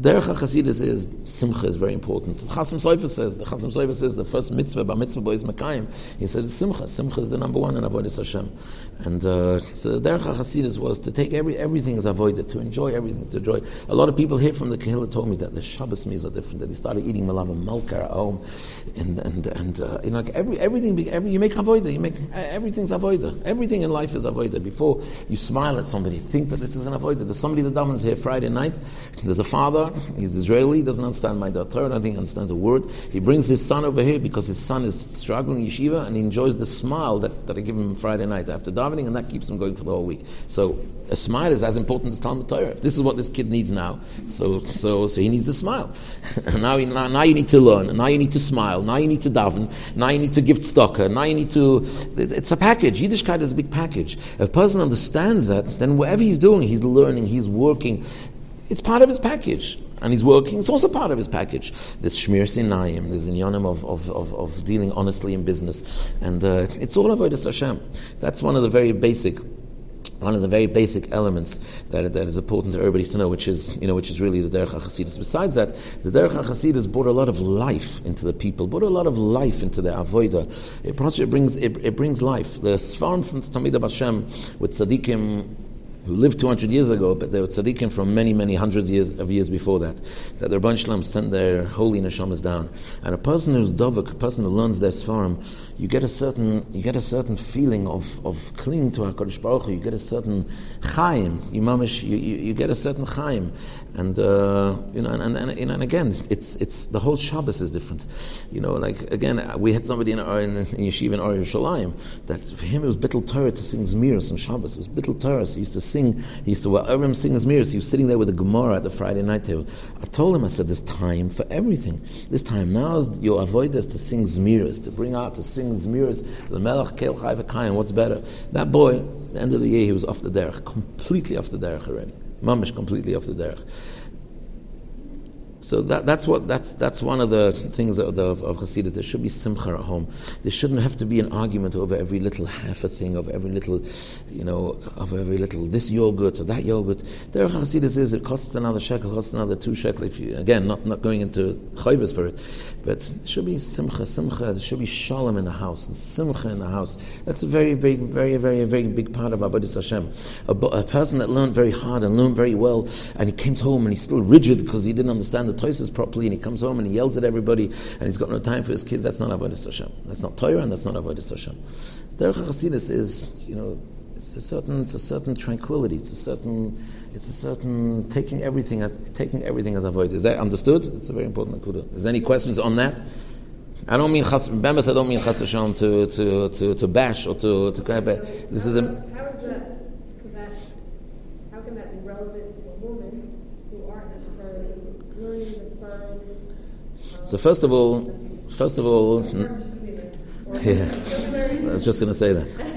[0.00, 2.38] Derech HaChasidus is, Simcha is very important.
[2.40, 5.42] The Chasam Sofer says, the Chasam Sofer says, the first mitzvah, by mitzvah boy is
[5.42, 5.90] Mekayim.
[6.18, 6.86] He says, Simcha.
[6.86, 8.54] Simcha is the number one in Avodah Hashem.
[8.98, 13.26] And uh, so Derech HaChasidus was to take every, everything as avoided, to enjoy everything,
[13.30, 13.62] to enjoy.
[13.88, 16.30] A lot of people here from the Kehillah told me that the Shabbos meals are
[16.30, 18.44] different, that they started eating malav and malkar at home.
[18.96, 22.16] And, and, and uh, you know, like every, everything, every, you make avoida, you make,
[22.34, 23.42] everything's avoida.
[23.44, 24.62] Everything in life is avoida.
[24.62, 27.24] Before you smile at somebody, think that this is an avoida.
[27.24, 28.78] There's somebody that davens here Friday night,
[29.24, 29.85] there's a father,
[30.16, 32.90] He's Israeli, He doesn't understand my daughter, I don't think he understands a word.
[33.10, 36.56] He brings his son over here because his son is struggling yeshiva and he enjoys
[36.56, 39.58] the smile that, that I give him Friday night after davening, and that keeps him
[39.58, 40.20] going for the whole week.
[40.46, 40.78] So
[41.10, 42.68] a smile is as important as Talmud Torah.
[42.68, 45.92] If this is what this kid needs now, so so so he needs a smile.
[46.54, 49.22] now, now, now you need to learn, now you need to smile, now you need
[49.22, 51.84] to daven, now you need to give tzedakah, now you need to.
[52.16, 53.00] It's a package.
[53.00, 54.16] Yiddishkeit is a big package.
[54.16, 58.04] If a person understands that, then whatever he's doing, he's learning, he's working.
[58.68, 60.58] It's part of his package and he's working.
[60.58, 61.72] It's also part of his package.
[62.00, 66.12] There's Shmir Sinayim, this Inyanim of, of, of, of, dealing honestly in business.
[66.20, 67.80] And uh, it's all about Hashem.
[68.20, 69.38] That's one of the very basic
[70.18, 71.58] one of the very basic elements
[71.90, 74.40] that, that is important to everybody to know, which is, you know, which is really
[74.40, 75.18] the Derech HaChasidus.
[75.18, 78.88] Besides that, the Derech HaChasidus brought a lot of life into the people, brought a
[78.88, 80.46] lot of life into the Avodah.
[80.82, 82.60] It, it brings, it, it brings life.
[82.60, 84.26] The Sfarim from Tamid Hashem
[84.58, 85.65] with Tzaddikim
[86.06, 89.30] who lived 200 years ago, but they were tzaddikim from many, many hundreds years, of
[89.30, 89.96] years before that,
[90.38, 92.68] that the Rabban Shalom sent their holy neshamas down.
[93.02, 95.42] And a person who's dovak, a person who learns their svarim,
[95.78, 99.64] you get a certain, you get a certain feeling of, of clinging to HaKadosh Baruch
[99.64, 100.48] Hu, you get a certain
[100.82, 103.52] chaim, you, mamish, you, you, you get a certain chaim.
[103.96, 107.70] And, uh, you know, and, and, and, and, again, it's, it's, the whole Shabbos is
[107.70, 108.04] different.
[108.52, 111.94] You know, like, again, we had somebody in, our, in, in Yeshiva in Or Yerushalayim,
[112.26, 114.74] that for him it was bittul Torah to sing Zmiris on Shabbos.
[114.74, 117.32] It was bittul Torah, so he used to sing, he used to, well, him sing
[117.32, 119.66] Zmiris, he was sitting there with a Gemara at the Friday night table.
[120.02, 122.02] I told him, I said, there's time for everything.
[122.28, 126.48] This time now is your avoidance to sing Zmiris, to bring out, to sing Zmiris,
[126.50, 128.22] the Melech Kel Chai what's better?
[128.52, 131.48] That boy, at the end of the year, he was off the derech, completely off
[131.48, 132.12] the derech already.
[132.42, 133.64] Mamish completely off the derech.
[135.66, 138.74] So that, that's what that's that's one of the things of, of, of.
[138.74, 140.06] There should be simcha at home.
[140.42, 143.50] There shouldn't have to be an argument over every little half a thing, of every
[143.50, 143.82] little,
[144.36, 147.02] you know, of every little this yogurt or that yogurt.
[147.32, 150.04] There Hasidut is it costs another shekel, costs another two shekel.
[150.04, 152.40] If you again not not going into chayvus for it,
[152.84, 154.52] but should be simcha, simcha.
[154.52, 156.98] There should be shalom in the house and simcha in the house.
[157.24, 160.12] That's a very big, very very very big part of Avodah Hashem.
[160.48, 163.82] A, a person that learned very hard and learned very well, and he came home
[163.86, 166.78] and he's still rigid because he didn't understand the Toises properly, and he comes home
[166.78, 169.02] and he yells at everybody, and he's got no time for his kids.
[169.02, 169.92] That's not avodah Hashem.
[170.04, 171.56] That's not Torah, and that's not avodah Hashem.
[172.16, 173.80] Derech Hasidus is, you know,
[174.16, 175.96] it's a certain, it's a certain tranquility.
[175.96, 180.12] It's a certain, it's a certain taking everything as taking everything as avoid.
[180.12, 180.86] Is that understood?
[180.86, 181.94] It's a very important akuda.
[181.94, 183.00] Is there any questions on that?
[183.86, 187.34] I don't mean chas, bemis, I don't mean chas to, to, to, to bash or
[187.36, 187.82] to, to
[188.50, 188.82] This is a.
[188.82, 189.42] How is
[190.34, 190.50] that?
[191.52, 193.38] How can that be relevant to women
[193.70, 194.74] who aren't necessarily
[195.18, 197.24] learning the sign?
[197.24, 198.10] So first of all,
[198.50, 199.22] first of all,
[200.62, 200.90] yeah,
[201.70, 202.75] I was just going to say that.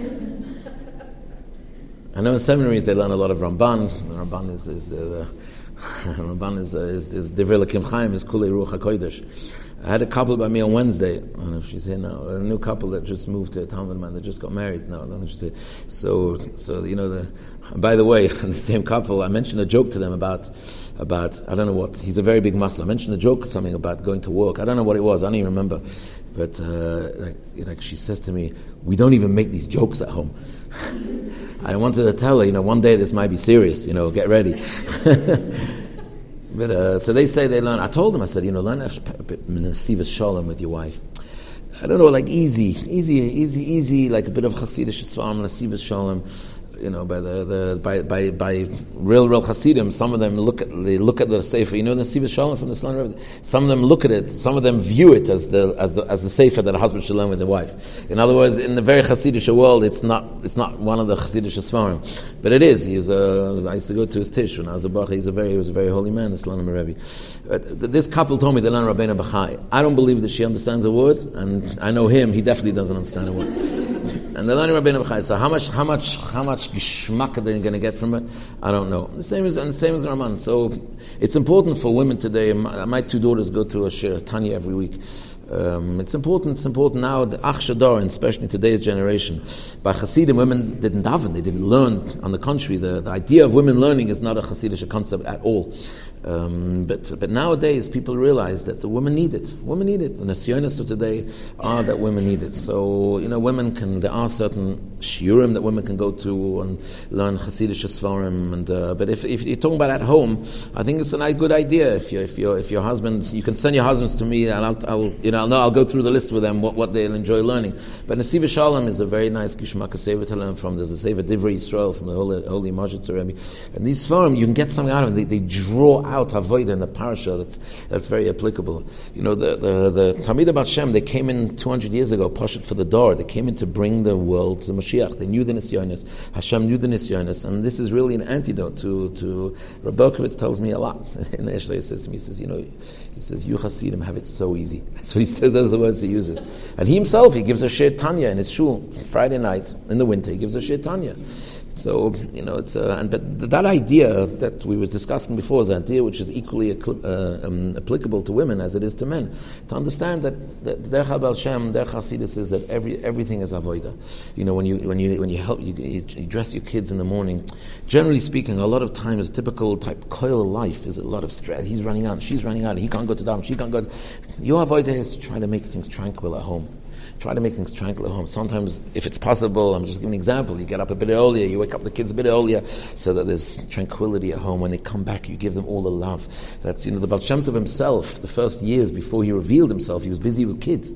[2.16, 3.90] I know in seminaries they learn a lot of Ramban.
[3.90, 5.28] Ramban is, is uh,
[5.78, 9.24] Ramban is uh, is, is Devrei Chaim is Kulei Ruach Hakodesh.
[9.84, 11.18] I had a couple by me on Wednesday.
[11.18, 12.28] I don't know if she's here now.
[12.28, 14.90] A new couple that just moved to Talmud man that just got married.
[14.90, 15.54] No, I don't know if she's here.
[15.86, 17.32] So, so you know the.
[17.76, 20.50] By the way, the same couple, I mentioned a joke to them about
[20.98, 21.96] about I don't know what.
[21.96, 22.84] He's a very big muscle.
[22.84, 24.58] I mentioned a joke something about going to work.
[24.58, 25.22] I don't know what it was.
[25.22, 25.80] I don't even remember.
[26.36, 30.10] But uh, like, like she says to me, we don't even make these jokes at
[30.10, 30.34] home.
[31.64, 33.86] I wanted to tell her, you know, one day this might be serious.
[33.86, 34.62] You know, get ready.
[36.52, 37.80] But, uh, so they say they learn.
[37.80, 41.00] I told them, I said, you know, learn Nesivas Shalom with your wife.
[41.82, 45.86] I don't know, like easy, easy, easy, easy, like a bit of Hasidic Svarim, Nesivas
[45.86, 46.24] Shalom
[46.82, 49.92] you know, by the, the by, by, by real real Hasidim.
[49.92, 51.76] Some of them look at they look at the sefer.
[51.76, 53.16] You know, the Siva Shalom from the River.
[53.42, 54.30] Some of them look at it.
[54.30, 57.04] Some of them view it as the as the as the sefer that a husband
[57.04, 58.10] should learn with their wife.
[58.10, 61.16] In other words, in the very Hasidic world, it's not it's not one of the
[61.16, 62.00] Hasidic Svarim,
[62.42, 62.86] but it is.
[62.86, 65.16] He was a, I used to go to his tish when I was a bacha.
[65.16, 66.94] He's a very he was a very holy man, the Sloan Rebbe.
[67.88, 69.64] This couple told me they learn Rabbeinu Bachai.
[69.72, 72.34] I don't believe that she understands a word, and I know him.
[72.34, 75.24] He definitely doesn't understand a word and they're learning Rabbeinu B'chai.
[75.24, 78.24] So how much, how much, how much geschmack are they going to get from it?
[78.64, 79.08] I don't know.
[79.16, 80.40] The same as and the same as Ramban.
[80.40, 80.72] So
[81.20, 82.54] it's important for women today.
[82.54, 85.02] My, my two daughters go to a shiur Tanya every week.
[85.52, 86.58] Um, it's important.
[86.58, 87.26] It's important now.
[87.26, 89.44] The Achshador, especially in today's generation,
[89.82, 91.34] by Hasidim, women didn't daven.
[91.34, 92.20] They didn't learn.
[92.22, 95.42] On the contrary, the, the idea of women learning is not a Hasidic concept at
[95.42, 95.76] all.
[96.24, 99.54] Um, but, but nowadays, people realize that the women need it.
[99.62, 100.18] Women need it.
[100.18, 101.28] The Nasyonis of today
[101.60, 102.54] are that women need it.
[102.54, 106.80] So, you know, women can, there are certain shiurim that women can go to and
[107.10, 108.54] learn Hasidic Svarim.
[108.54, 111.52] And, uh, but if, if you're talking about at home, I think it's a good
[111.52, 111.96] idea.
[111.96, 114.66] If, you if, you if your husband, you can send your husbands to me and
[114.66, 116.94] I'll, I'll, you know, I'll, know, I'll go through the list with them, what, what
[116.94, 117.80] they'll enjoy learning.
[118.08, 120.76] But Nesivas Shalom is a very nice Kishmak Sefer to learn from.
[120.76, 123.08] There's a Sefer Divrei Yisrael from the Holy, Holy Majid.
[123.10, 125.28] And these Svarim, you can get something out of them.
[125.28, 128.86] They, they draw out avoid in the parasha that's that's very applicable.
[129.14, 132.74] You know, the the, the Talmid Shem, they came in 200 years ago, Pashat for
[132.74, 133.16] the door.
[133.16, 135.20] They came in to bring the world to Mashiach.
[135.20, 136.08] They knew the Nisyonis.
[136.34, 140.72] Hashem knew the Nisyonis, and this is really an antidote to to Rabbi tells me
[140.72, 140.98] a lot.
[141.34, 142.58] in the Eshlei says to me, he says, you know,
[143.16, 144.80] he says, you Hasidim have it so easy.
[144.96, 145.54] That's what he says.
[145.54, 146.42] Those are the words he uses.
[146.78, 150.06] And he himself, he gives a Shiur Tanya in his shul Friday night in the
[150.06, 150.32] winter.
[150.32, 151.16] He gives a Shiur Tanya.
[151.80, 155.70] So you know, it's uh, and but that idea that we were discussing before is
[155.70, 159.34] an idea which is equally uh, um, applicable to women as it is to men.
[159.70, 163.96] To understand that the Derech Baal Shem, Derech Hasidus is that every everything is avoida.
[164.36, 166.92] You know, when you when you when you help you, you, you, dress your kids
[166.92, 167.46] in the morning.
[167.88, 171.66] Generally speaking, a lot of times typical type coil life is a lot of stress.
[171.66, 173.82] He's running out, she's running out, he can't go to dam, she can't go.
[173.82, 173.90] To,
[174.40, 176.68] Your avoida is to try to make things tranquil at home.
[177.20, 178.28] Try to make things tranquil at home.
[178.28, 180.58] Sometimes, if it's possible, I'm just giving an example.
[180.58, 183.14] You get up a bit earlier, you wake up the kids a bit earlier, so
[183.14, 184.62] that there's tranquility at home.
[184.62, 186.28] When they come back, you give them all the love.
[186.62, 188.22] That's you know the Baal Shem Tov himself.
[188.22, 190.94] The first years before he revealed himself, he was busy with kids.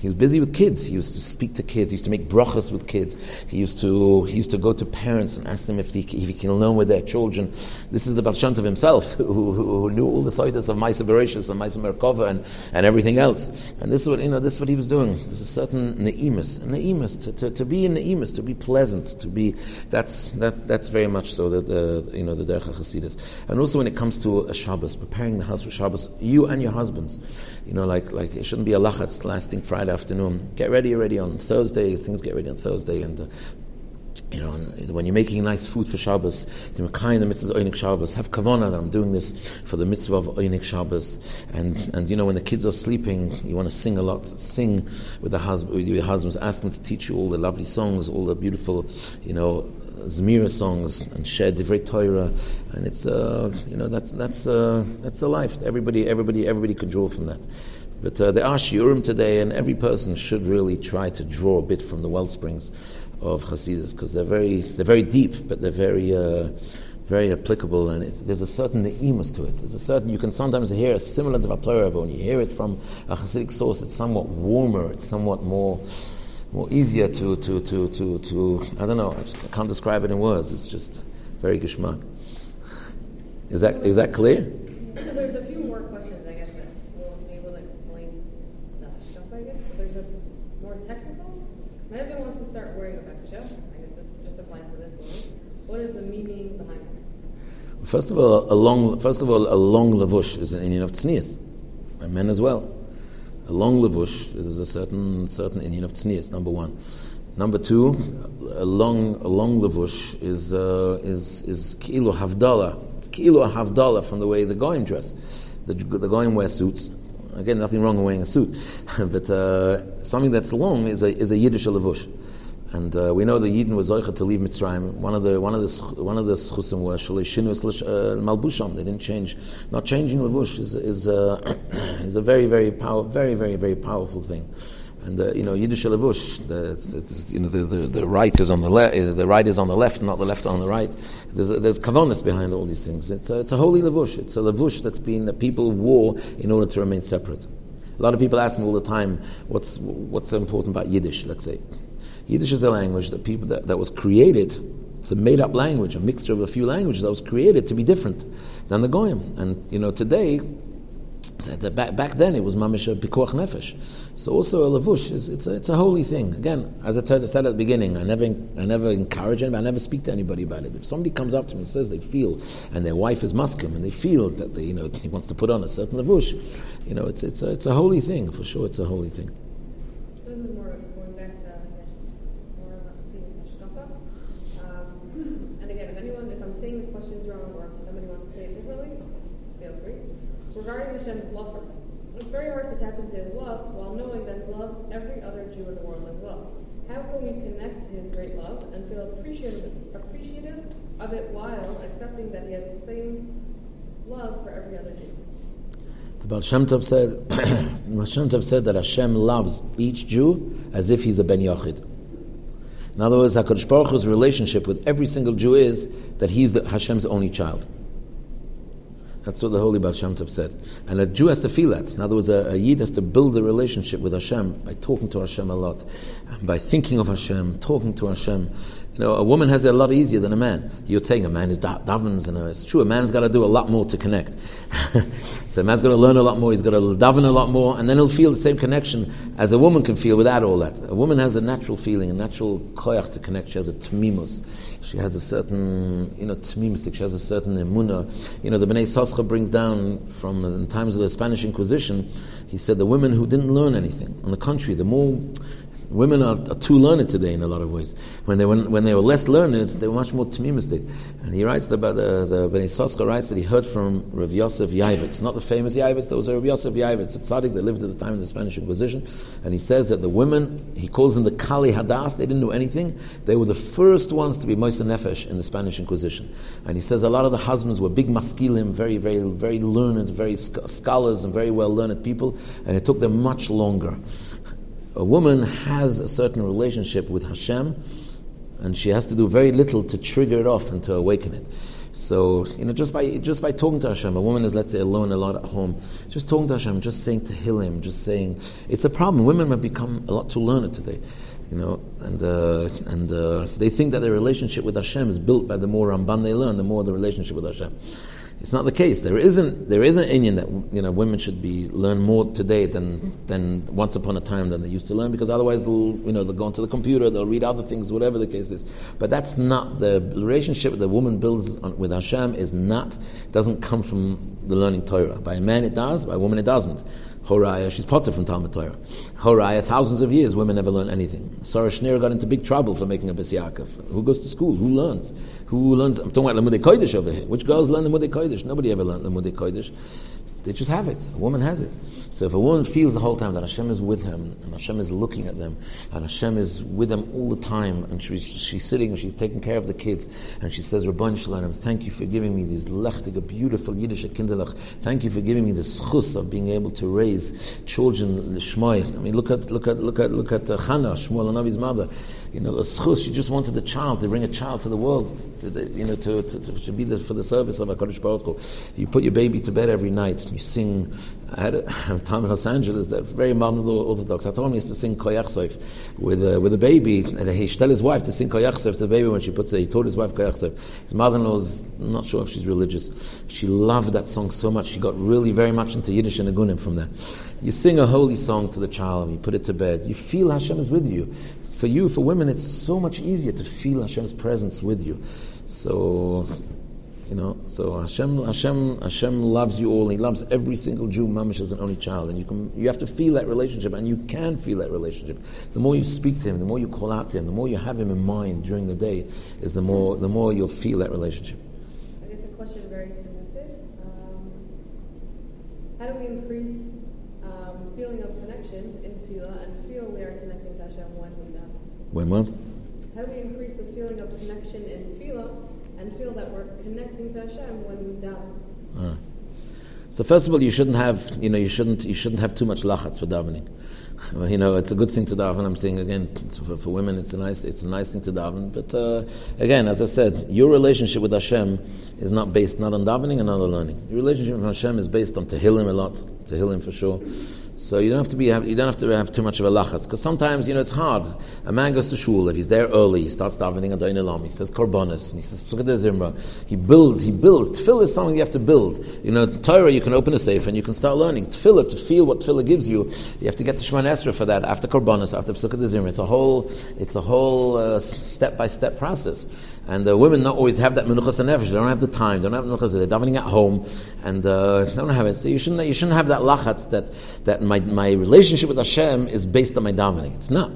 [0.00, 0.86] He was busy with kids.
[0.86, 1.90] He used to speak to kids.
[1.90, 3.18] He used to make brachas with kids.
[3.48, 6.10] He used to he used to go to parents and ask them if, they, if
[6.10, 7.52] he can learn with their children.
[7.90, 11.50] This is the Baal Tov himself, who, who, knew all the soidas of Maisa Bereshis
[11.50, 13.48] and Maisa Merkava and, and everything else.
[13.80, 14.40] And this is what you know.
[14.40, 15.16] This is what he was doing.
[15.16, 19.26] There's a certain neimus, neimus to, to, to be in neimus, to be pleasant, to
[19.26, 19.54] be.
[19.90, 23.18] That's that, that's very much so that the you know the derech Hasidus.
[23.48, 26.62] And also when it comes to a Shabbos, preparing the house for Shabbos, you and
[26.62, 27.18] your husbands,
[27.70, 30.50] you know, like like it shouldn't be a lachatz lasting Friday afternoon.
[30.56, 31.94] Get ready already on Thursday.
[31.94, 33.26] Things get ready on Thursday, and uh,
[34.32, 34.50] you know,
[34.92, 38.72] when you're making nice food for Shabbos, the Mekayim the mitzvah Oinik Shabbos, have kavana
[38.72, 39.30] that I'm doing this
[39.64, 41.20] for the mitzvah of Oinik Shabbos,
[41.52, 44.26] and and you know when the kids are sleeping, you want to sing a lot,
[44.40, 44.84] sing
[45.20, 48.08] with the husband, with your husbands, ask them to teach you all the lovely songs,
[48.08, 48.84] all the beautiful,
[49.22, 49.72] you know,
[50.04, 52.32] Zmira songs and shed divrei Torah,
[52.72, 55.60] and it's uh, you know that's that's uh, that's the life.
[55.62, 57.40] Everybody everybody everybody could draw from that.
[58.02, 61.62] But uh, there are shiurim today, and every person should really try to draw a
[61.62, 62.70] bit from the well springs
[63.20, 66.48] of Hasidus because they're very they're very deep, but they're very uh,
[67.10, 69.58] very applicable, and it, there's a certain neimus to it.
[69.58, 72.52] There's a certain you can sometimes hear a similar Torah, but when you hear it
[72.52, 74.92] from a Hasidic source, it's somewhat warmer.
[74.92, 75.80] It's somewhat more
[76.52, 79.12] more easier to to to to, to I don't know.
[79.12, 80.52] I, just, I can't describe it in words.
[80.52, 81.04] It's just
[81.40, 82.02] very geschmack.
[83.50, 84.40] Is that is that clear?
[84.94, 88.24] There's a few more questions, I guess, that will be able to explain
[88.80, 90.12] the stuff, I guess, but there's just
[90.60, 91.46] more technical.
[91.90, 93.38] My husband wants to start wearing a bakcha.
[93.38, 95.08] I guess this just applies to this one.
[95.66, 97.86] What is the meaning behind it?
[97.86, 100.92] First of all, a long first of all, a long lavush is an Indian of
[100.92, 101.38] tznius,
[102.00, 102.79] by men as well
[103.50, 106.30] a long levush is a certain certain Indian of tznius.
[106.30, 106.78] Number one.
[107.36, 107.96] Number two,
[108.56, 112.78] a long a long levush is uh, is is kilo havdala.
[112.98, 115.14] It's kilo havdala from the way the goyim dress.
[115.66, 116.90] The, the goyim wear suits.
[117.34, 118.56] Again, nothing wrong with wearing a suit,
[118.98, 122.08] but uh, something that's long is a is a Yiddish levush.
[122.72, 124.92] And uh, we know the Yidden was zoicha to leave Mitzrayim.
[124.94, 128.76] One of the one of the one of the uh, malbusham.
[128.76, 129.36] They didn't change.
[129.72, 131.56] Not changing levush is is, uh,
[132.04, 134.48] is a very very power, very very very powerful thing.
[135.02, 136.76] And uh, you know Yiddish levush, the,
[137.32, 139.76] you know the, the, the, right is on the left, the right is on the
[139.76, 140.94] left, not the left on the right.
[141.32, 143.10] There's there's kavonis behind all these things.
[143.10, 144.16] It's a, it's a holy levush.
[144.16, 147.48] It's a levush that's been that people wore in order to remain separate.
[147.98, 151.24] A lot of people ask me all the time, what's what's important about Yiddish?
[151.24, 151.58] Let's say
[152.30, 154.56] Yiddish is a language that people that, that was created.
[155.00, 157.82] It's a made-up language, a mixture of a few languages that was created to be
[157.82, 158.24] different
[158.68, 159.34] than the goyim.
[159.36, 160.38] And you know, today,
[161.72, 163.74] back, back then it was mamish pikuach nefesh.
[164.14, 166.32] So also a lavush is it's a, it's a holy thing.
[166.34, 169.80] Again, as I said at the beginning, I never I never encourage anybody, I never
[169.80, 170.76] speak to anybody about it.
[170.76, 172.40] If somebody comes up to me and says they feel,
[172.72, 175.34] and their wife is muskim, and they feel that they, you know he wants to
[175.34, 176.32] put on a certain lavush,
[176.86, 178.66] you know, it's it's a, it's a holy thing for sure.
[178.66, 179.30] It's a holy thing.
[180.22, 180.70] So this is more
[190.60, 191.82] regarding Hashem's love for us.
[192.16, 195.46] It's very hard to tap into His love while knowing that He loves every other
[195.46, 196.52] Jew in the world as well.
[196.88, 200.62] How can we connect to His great love and feel appreciative, appreciative
[201.00, 203.32] of it while accepting that He has the same
[204.06, 205.16] love for every other Jew?
[206.20, 210.90] The Baal Shem Tov said, Baal Shem Tov said that Hashem loves each Jew as
[210.90, 211.86] if he's a Ben Yochid.
[212.94, 216.68] In other words, HaKadosh Baruch Hu's relationship with every single Jew is that he's the,
[216.68, 217.66] Hashem's only child.
[219.24, 220.58] That's what the Holy Baal Shem Tov said.
[220.86, 221.92] And a Jew has to feel that.
[221.92, 225.08] In other words, a, a Yid has to build a relationship with Hashem by talking
[225.10, 225.84] to Hashem a lot,
[226.42, 228.50] by thinking of Hashem, talking to Hashem.
[229.00, 230.70] Know, a woman has it a lot easier than a man.
[230.86, 232.82] You're saying a man is da- davens, and uh, it's true.
[232.82, 234.34] A man's got to do a lot more to connect.
[235.46, 236.50] so a man's got to learn a lot more.
[236.52, 239.52] He's got to daven a lot more, and then he'll feel the same connection as
[239.52, 240.78] a woman can feel without all that.
[240.90, 243.48] A woman has a natural feeling, a natural koyach to connect.
[243.48, 244.44] She has a tmimus.
[244.82, 246.94] She has a certain, you know, tmimistic.
[246.94, 248.10] She has a certain emuna.
[248.42, 252.10] You know, the Bnei Sascha brings down from the times of the Spanish Inquisition.
[252.48, 254.20] He said the women who didn't learn anything.
[254.24, 255.18] On the contrary, the more
[255.90, 257.96] Women are, are, too learned today in a lot of ways.
[258.24, 260.88] When they, were, when they were less learned, they were much more tamimistic.
[261.24, 264.70] And he writes about the, the Bnei Soska writes that he heard from Rav Yosef
[264.70, 267.82] Yavitz, not the famous Yavitz, there was a Rav Yosef Yavitz, a tzaddik that lived
[267.82, 269.04] at the time of the Spanish Inquisition.
[269.42, 272.50] And he says that the women, he calls them the Kali Hadas, they didn't know
[272.50, 272.96] anything.
[273.26, 276.32] They were the first ones to be Moisa Nefesh in the Spanish Inquisition.
[276.66, 280.08] And he says a lot of the husbands were big maskilim, very, very, very learned,
[280.08, 283.96] very scholars and very well learned people, and it took them much longer
[284.94, 287.82] a woman has a certain relationship with Hashem,
[288.60, 291.46] and she has to do very little to trigger it off and to awaken it.
[291.92, 294.78] So, you know, just by just by talking to Hashem, a woman is, let's say,
[294.78, 298.84] alone a lot at home, just talking to Hashem, just saying Tehillim, just saying, it's
[298.84, 299.24] a problem.
[299.24, 301.00] Women have become a lot too learned today,
[301.50, 305.48] you know, and uh, and uh, they think that their relationship with Hashem is built
[305.48, 307.76] by the more Ramban they learn, the more the relationship with Hashem.
[308.40, 309.02] It's not the case.
[309.02, 312.64] There isn't there is an Indian that you know women should be learn more today
[312.64, 316.12] than than once upon a time than they used to learn because otherwise they'll you
[316.12, 318.64] know they'll go into the computer they'll read other things whatever the case is.
[318.98, 322.96] But that's not the relationship the woman builds on, with Hashem is not
[323.30, 325.18] doesn't come from the learning Torah.
[325.18, 326.82] By a man it does, by a woman it doesn't.
[327.30, 328.76] Horaya, she's potter from Talmud Torah.
[329.18, 331.38] Horaya, thousands of years, women never learn anything.
[331.44, 334.56] Sarah Schenirer got into big trouble for making a Bes Who goes to school?
[334.56, 335.12] Who learns?
[335.46, 336.00] Who learns?
[336.00, 337.24] I'm talking about Lamudei Kodesh over here.
[337.26, 338.44] Which girls learn Lamudei Kodesh?
[338.44, 339.70] Nobody ever learned Lamudei Kodesh.
[340.44, 340.98] They just have it.
[341.14, 341.72] A woman has it.
[342.10, 344.80] So if a woman feels the whole time that Hashem is with him, and Hashem
[344.80, 345.56] is looking at them,
[345.92, 349.40] and Hashem is with them all the time, and she's, she's sitting and she's taking
[349.40, 350.08] care of the kids,
[350.40, 354.56] and she says, Rabban Shalom, thank you for giving me these lechtige, beautiful Yiddish kinderlach.
[354.80, 358.82] Thank you for giving me the schus of being able to raise children l'shmai.
[358.82, 361.88] I mean, look at look at look at look at uh, Chana, Shmuel Navi's mother.
[362.32, 363.04] You know, a schus.
[363.04, 365.18] She just wanted a child to bring a child to the world.
[365.40, 368.00] To the, you know, to, to, to, to be the, for the service of Hakadosh
[368.00, 368.38] Baruch Hu.
[368.80, 370.30] You put your baby to bed every night.
[370.30, 370.96] You sing.
[371.34, 371.62] I had a,
[372.04, 374.26] time in Los Angeles that very modern Orthodox.
[374.26, 375.58] I told him used to sing Koyach Soif
[375.98, 377.00] with a, with a baby.
[377.02, 379.52] And he tell his wife to sing Koyach Soif to the baby when she puts
[379.52, 379.58] it.
[379.58, 380.82] He told his wife Koyach Soif.
[380.84, 383.24] His mother-in-law was not sure if she's religious.
[383.26, 384.66] She loved that song so much.
[384.68, 386.88] She got really very much into Yiddish and Agunim from there.
[387.42, 389.10] You sing a holy song to the child.
[389.10, 389.82] You put it to bed.
[389.86, 391.12] You feel Hashem is with you.
[391.60, 395.02] For you, for women, it's so much easier to feel Hashem's presence with you.
[395.46, 396.26] So
[397.10, 399.88] you know, so Hashem, Hashem, Hashem loves you all.
[399.88, 402.78] He loves every single Jew, mamish as an only child, and you can, you have
[402.78, 405.18] to feel that relationship, and you can feel that relationship.
[405.52, 407.48] The more you speak to him, the more you call out to him, the more
[407.48, 409.08] you have him in mind during the day,
[409.42, 411.40] is the more, the more you'll feel that relationship.
[412.04, 413.58] I guess a question very connected.
[413.82, 414.30] Um,
[415.80, 416.62] how do we increase
[417.24, 421.36] um, feeling of connection in tefillah and feel we are connecting to Hashem when we
[421.36, 421.79] daven?
[421.92, 422.26] When what?
[422.94, 427.12] How do we increase the feeling of connection in tefillah and feel that we're connecting
[427.14, 428.38] to Hashem when we daven.
[428.78, 428.96] Ah.
[429.90, 432.44] So first of all, you shouldn't have, you know, you shouldn't, you shouldn't have too
[432.44, 433.48] much lachatz for davening.
[434.30, 435.44] you know, it's a good thing to daven.
[435.44, 436.14] I'm saying again,
[436.46, 438.52] for, for, women, it's a nice, it's a nice thing to daven.
[438.52, 439.04] But uh,
[439.42, 441.58] again, as I said, your relationship with Hashem
[441.98, 443.88] is not based not on davening and not on learning.
[443.88, 447.00] Your relationship with Hashem is based on tehillim a lot, tehillim for sure.
[447.60, 449.50] So you don't have to be you don't have to have too much of a
[449.50, 451.06] lachatz because sometimes you know it's hard.
[451.44, 454.30] A man goes to shul if he's there early, he starts davening Adoin Elam, he
[454.30, 456.46] says korbanos, and he says Pesukah Zimra.
[456.48, 457.60] He builds, he builds.
[457.60, 458.82] Tefillah is something you have to build.
[459.04, 461.26] You know, Torah you can open a safe and you can start learning.
[461.26, 462.90] Tefillah to feel what Tefillah gives you,
[463.20, 465.88] you have to get to Shemon esra for that after korbanos, after Pesukah Zimra.
[465.88, 469.26] It's a whole it's a whole step by step process.
[469.70, 471.46] And the women don't always have that menuchas nefesh.
[471.46, 472.20] They don't have the time.
[472.20, 472.72] They don't have menuchas.
[472.72, 473.64] They're davening at home,
[474.02, 475.14] and uh, they don't have it.
[475.14, 476.86] So you shouldn't you shouldn't have that lachatz that
[477.24, 480.16] that my my relationship with Hashem is based on my davening.
[480.16, 480.50] It's not.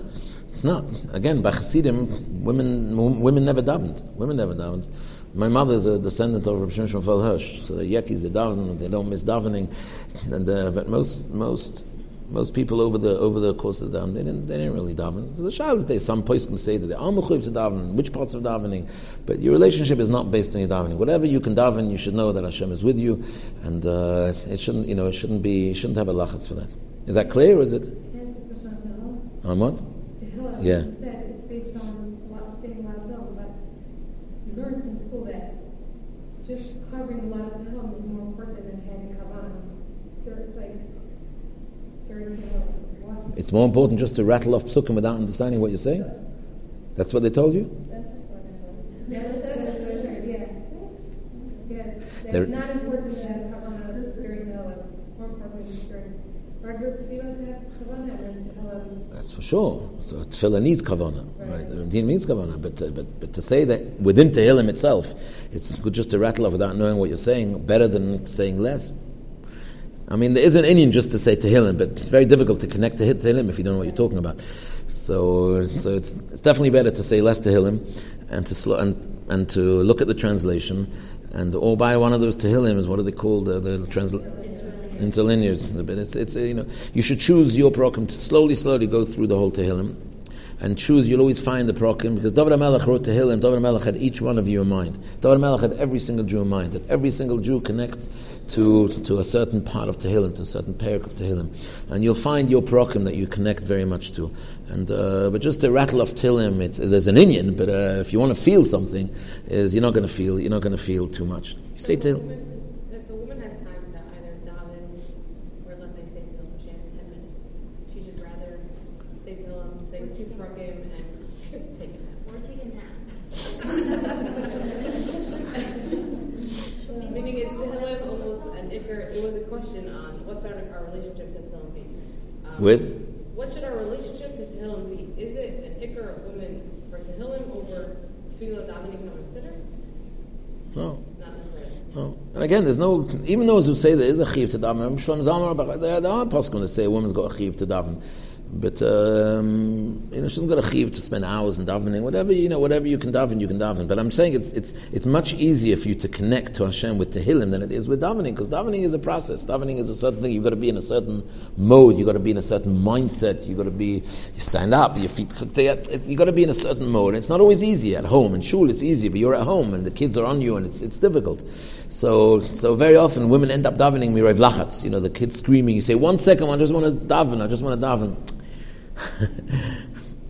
[0.48, 0.84] It's not.
[1.12, 4.02] Again, by Chassidim, women women never davened.
[4.16, 4.88] Women never davened.
[5.32, 7.62] My mother is a descendant of Rabbi Shimon Hirsch.
[7.62, 9.68] So the Yekis, they daven, they don't miss davening.
[10.32, 11.84] And, uh, but most, most
[12.34, 14.94] most people over the over the course of the daven, they didn't, they didn't really
[14.94, 15.36] daven.
[15.36, 18.34] The child day, some place can say that they are mechuyev to daven, which parts
[18.34, 18.88] of davening,
[19.24, 20.96] but your relationship is not based on your davening.
[20.96, 23.24] Whatever you can daven, you should know that Hashem is with you,
[23.62, 26.68] and uh, it shouldn't, you know, it shouldn't be, shouldn't have a lachatz for that.
[27.06, 27.84] Is that clear, or is it?
[28.12, 28.34] Yes,
[29.44, 29.78] on what?
[30.60, 30.80] Yeah.
[30.80, 33.50] You said it's based on what saying Tehillim, but
[34.46, 35.54] you learned in school that
[36.46, 39.70] just covering a lot of Tehillim is more important than having kavanah.
[40.56, 40.80] Like
[43.36, 46.04] it's more important just to rattle off psukim without understanding what you're saying.
[46.96, 47.70] That's what they told you.
[52.26, 56.20] It's not important to have kavanah during more important during
[56.62, 59.12] regular tefillah to have kavanah.
[59.12, 59.90] That's for sure.
[60.00, 61.68] So tefillah needs kavanah, right?
[61.68, 65.14] The routine means kavanah, but, uh, but but to say that within tehillim itself,
[65.52, 68.92] it's good just to rattle off without knowing what you're saying, better than saying less.
[70.08, 72.66] I mean, there is an Indian just to say Tehillim, but it's very difficult to
[72.66, 74.40] connect to Tehillim if you don't know what you're talking about.
[74.90, 77.80] So, so it's, it's definitely better to say less Tehillim
[78.28, 80.92] and to slow, and, and to look at the translation
[81.32, 82.86] and or buy one of those Tehillim.
[82.86, 83.48] What are they called?
[83.48, 84.30] Uh, the translation
[84.98, 85.86] interlinears.
[85.86, 89.26] But it's, it's you know you should choose your program to slowly, slowly go through
[89.28, 89.96] the whole Tehillim
[90.60, 93.84] and choose, you'll always find the Prokim, because David HaMelech wrote to Tehillim, David HaMelech
[93.84, 94.98] had each one of you in mind.
[95.20, 98.08] David HaMelech had every single Jew in mind, that every single Jew connects
[98.48, 101.50] to, to a certain part of Tehillim, to a certain parak of Tehillim.
[101.90, 104.30] And you'll find your Prokim that you connect very much to.
[104.68, 108.12] And, uh, but just the rattle of Tehillim, it's, there's an Indian, but uh, if
[108.12, 109.10] you want to feel something,
[109.46, 111.54] is you're not going to feel, you're not going to feel too much.
[111.54, 112.50] You say Tehillim.
[112.92, 115.00] If the woman has time to either daven,
[115.66, 117.40] or let's say say Tehillim, she has ten minutes,
[117.92, 118.60] she should rather
[119.24, 122.12] say Tehillim, say two prakim, and take a nap.
[122.28, 122.92] Or take a nap.
[127.10, 131.32] Meaning is Tehillim almost an ikr, it was a question on what's our, our relationship
[131.34, 131.82] to Tehillim be?
[132.46, 133.28] Um, With?
[133.34, 135.22] What should our relationship to Tehillim be?
[135.22, 137.96] Is it an ikr of women for Tehillim over
[138.30, 139.52] Tefillah from a sitter?
[140.74, 141.04] No.
[141.20, 141.72] Not necessarily.
[141.94, 142.18] No.
[142.32, 145.20] And again, there's no, even those who say there is a chiv to daven, Shalom
[145.20, 148.02] Zalmar, but there, there are possible to say a woman's got a chiv to daven.
[148.52, 152.02] But, um, you know, she hasn't got a chiv to spend hours in davening.
[152.02, 153.88] Whatever, you know, whatever you can daven, you can daven.
[153.88, 157.12] But I'm saying it's, it's, it's much easier for you to connect to Hashem with
[157.12, 159.44] Tehillim than it is with davening, because davening is a process.
[159.44, 160.32] Davening is a certain thing.
[160.32, 161.98] You've got to be in a certain mode.
[161.98, 163.44] You've got to be in a certain mindset.
[163.46, 165.32] You've got to be, you stand up, your feet,
[166.06, 167.16] you've got to be in a certain mode.
[167.16, 168.34] It's not always easy at home.
[168.34, 170.64] In shul, it's easy, but you're at home and the kids are on you and
[170.64, 171.42] it's, it's difficult.
[171.94, 174.82] So, so very often women end up davening mirev lachatz.
[174.82, 175.76] You know, the kids screaming.
[175.76, 177.40] You say, one second, I just want to daven.
[177.40, 178.16] I just want to daven.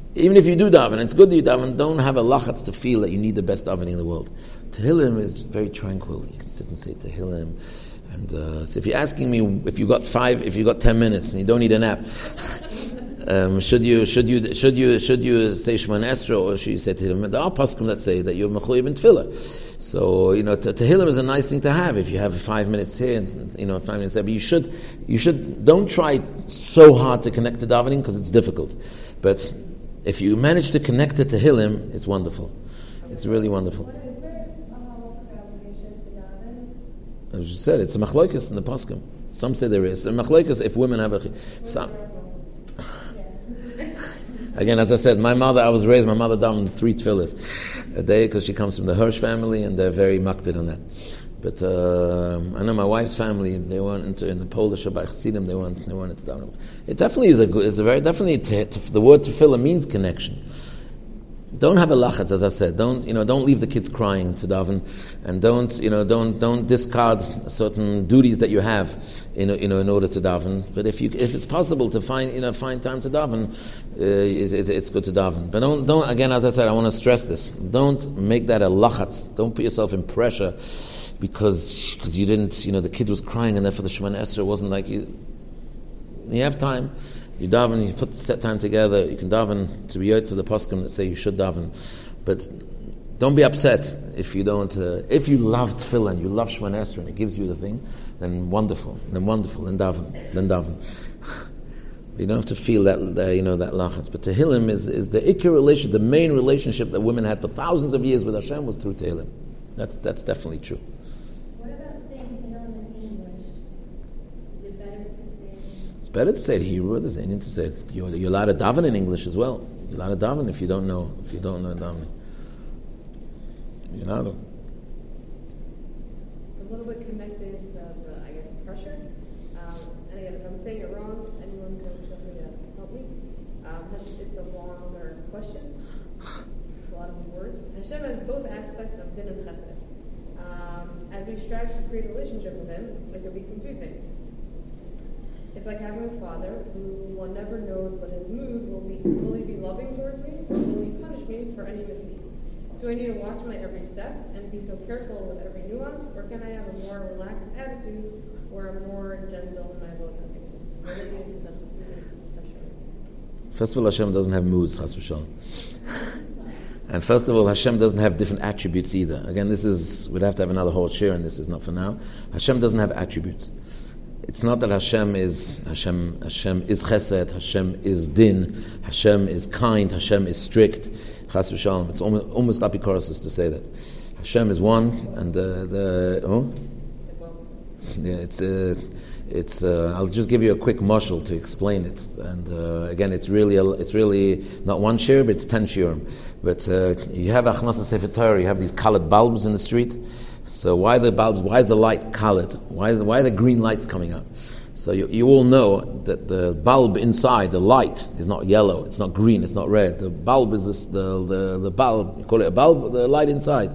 [0.15, 2.73] Even if you do daven, it's good that you daven, don't have a lachatz to
[2.75, 4.31] feel that you need the best davening in the world.
[4.73, 6.27] Tehillim is very tranquil.
[6.31, 7.59] You can sit and say Tehillim.
[8.13, 10.99] And uh, so if you're asking me if you got five, if you got ten
[10.99, 12.01] minutes and you don't need a nap,
[13.27, 16.79] um, should you should you should you should you say Shemon Esra or should you
[16.79, 17.31] say Tehillim?
[17.31, 19.81] There are paskim that say that you're mechuyev in tefillah.
[19.81, 22.99] So you know, Tehillim is a nice thing to have if you have five minutes
[22.99, 24.23] here, and, you know, five minutes there.
[24.23, 24.75] But you should
[25.07, 28.75] you should don't try so hard to connect to davening because it's difficult.
[29.23, 29.51] But
[30.05, 32.55] if you manage to connect it to Tehillim, it's wonderful.
[33.11, 33.89] It's really wonderful.
[33.89, 37.41] Is there a halacha obligation to daven?
[37.41, 39.01] As you said, it's a machlokes in the paskim.
[39.33, 40.07] Some say there is.
[40.07, 41.33] A machlokes if women have a
[41.65, 41.91] some.
[44.57, 47.35] Again, as I said, my mother, I was raised, my mother davened three tefillahs
[47.97, 50.79] a day because she comes from the Hirsch family and they're very makbid on that.
[51.43, 55.47] But uh, I know my wife's family, they weren't into, in the Polish Shabbat Chassidim,
[55.47, 56.55] they weren't, they weren't into davening.
[56.87, 59.87] It definitely is a good, it's a very, definitely, te, te, the word tefillah means
[59.87, 60.43] connection.
[61.59, 62.77] Don't have a lachatz, as I said.
[62.77, 63.23] Don't you know?
[63.23, 64.83] Don't leave the kids crying to daven,
[65.25, 66.03] and don't you know?
[66.03, 68.97] Don't don't discard certain duties that you have,
[69.35, 70.65] in, you know, in order to daven.
[70.75, 74.03] But if you if it's possible to find you know find time to daven, uh,
[74.03, 75.51] it, it, it's good to daven.
[75.51, 77.51] But don't don't again, as I said, I want to stress this.
[77.51, 79.35] Don't make that a lachatz.
[79.37, 80.53] Don't put yourself in pressure
[81.21, 84.45] because because you didn't you know the kid was crying and therefore the Shemana Esrei
[84.45, 85.17] wasn't like you.
[86.31, 86.91] You have time
[87.39, 90.83] you daven, you put set time together, you can daven to be yotze the poskim
[90.83, 91.71] that say you should daven.
[92.25, 92.49] But
[93.19, 96.81] don't be upset if you don't, uh, if you love tefillah and you love Shemana
[96.83, 97.87] Esrei and it gives you the thing,
[98.19, 100.83] then wonderful, then wonderful, then daven, then daven.
[102.19, 104.11] you don't have to feel that, uh, you know, that lachatz.
[104.11, 107.93] But Tehillim is, is the ikir relationship, the main relationship that women had for thousands
[107.93, 109.31] of years with Hashem was through Tehillim.
[109.77, 110.81] That's, that's definitely true.
[111.59, 113.47] What about saying Tehillim in English?
[114.59, 115.59] Is it better to say?
[115.99, 117.01] It's better to say it Hebrew.
[117.01, 117.91] There's anything to say it.
[117.93, 119.69] You're, you're allowed to daven in English as well.
[119.91, 122.09] You're allowed to daven if you don't know if you don't know davening.
[123.93, 124.35] You're to.
[126.61, 129.13] a little bit connected to the, I guess, pressure.
[129.59, 129.79] Um,
[130.11, 132.47] and again, if I'm saying it wrong, anyone can feel free to
[132.79, 133.05] help me.
[133.67, 135.87] Um, Hash- it's a longer question,
[136.23, 137.59] a lot of words.
[137.77, 139.75] Hashem has both aspects of din and chesed.
[140.39, 144.15] Um, as we strive to create a relationship with Him, it can be confusing.
[145.65, 149.01] It's like having a father who one never knows what his mood will be.
[149.01, 152.21] Will he be loving towards me, or will he punish me for any misdeed?
[152.83, 156.05] Do I need to watch my every step and be so careful with every nuance,
[156.15, 158.13] or can I have a more relaxed attitude
[158.53, 159.89] or a more gentle in my
[162.37, 162.61] pressure.
[163.53, 164.79] First of all, Hashem doesn't have moods.
[166.91, 169.25] And first of all, Hashem doesn't have different attributes either.
[169.27, 171.73] Again, this is, we'd have to have another whole share, and this is not for
[171.73, 171.99] now.
[172.35, 173.51] Hashem doesn't have attributes.
[174.27, 179.93] It's not that Hashem is, Hashem, Hashem is chesed, Hashem is din, Hashem is kind,
[179.93, 180.91] Hashem is strict.
[181.31, 181.91] Chas v'shalom.
[181.91, 183.63] It's almost, almost apikoros to say that.
[184.19, 186.53] Hashem is one, and uh, the, oh?
[187.99, 188.75] Yeah, it's uh,
[189.31, 192.03] it's uh, I'll just give you a quick mushal to explain it.
[192.19, 196.11] And uh, again, it's really a, it's really not one share, but it's ten shirim.
[196.43, 199.95] But uh, you have achnasa sefer Torah, you have these colored bulbs in the street.
[200.55, 201.43] So why the bulbs?
[201.43, 202.55] Why is the light colored?
[202.71, 204.25] Why is why are the green lights coming up?
[204.73, 208.99] So you, you all know that the bulb inside, the light, is not yellow, it's
[208.99, 209.99] not green, it's not red.
[209.99, 213.29] The bulb is this, the, the, the bulb, you call it a bulb, the light
[213.29, 213.73] inside.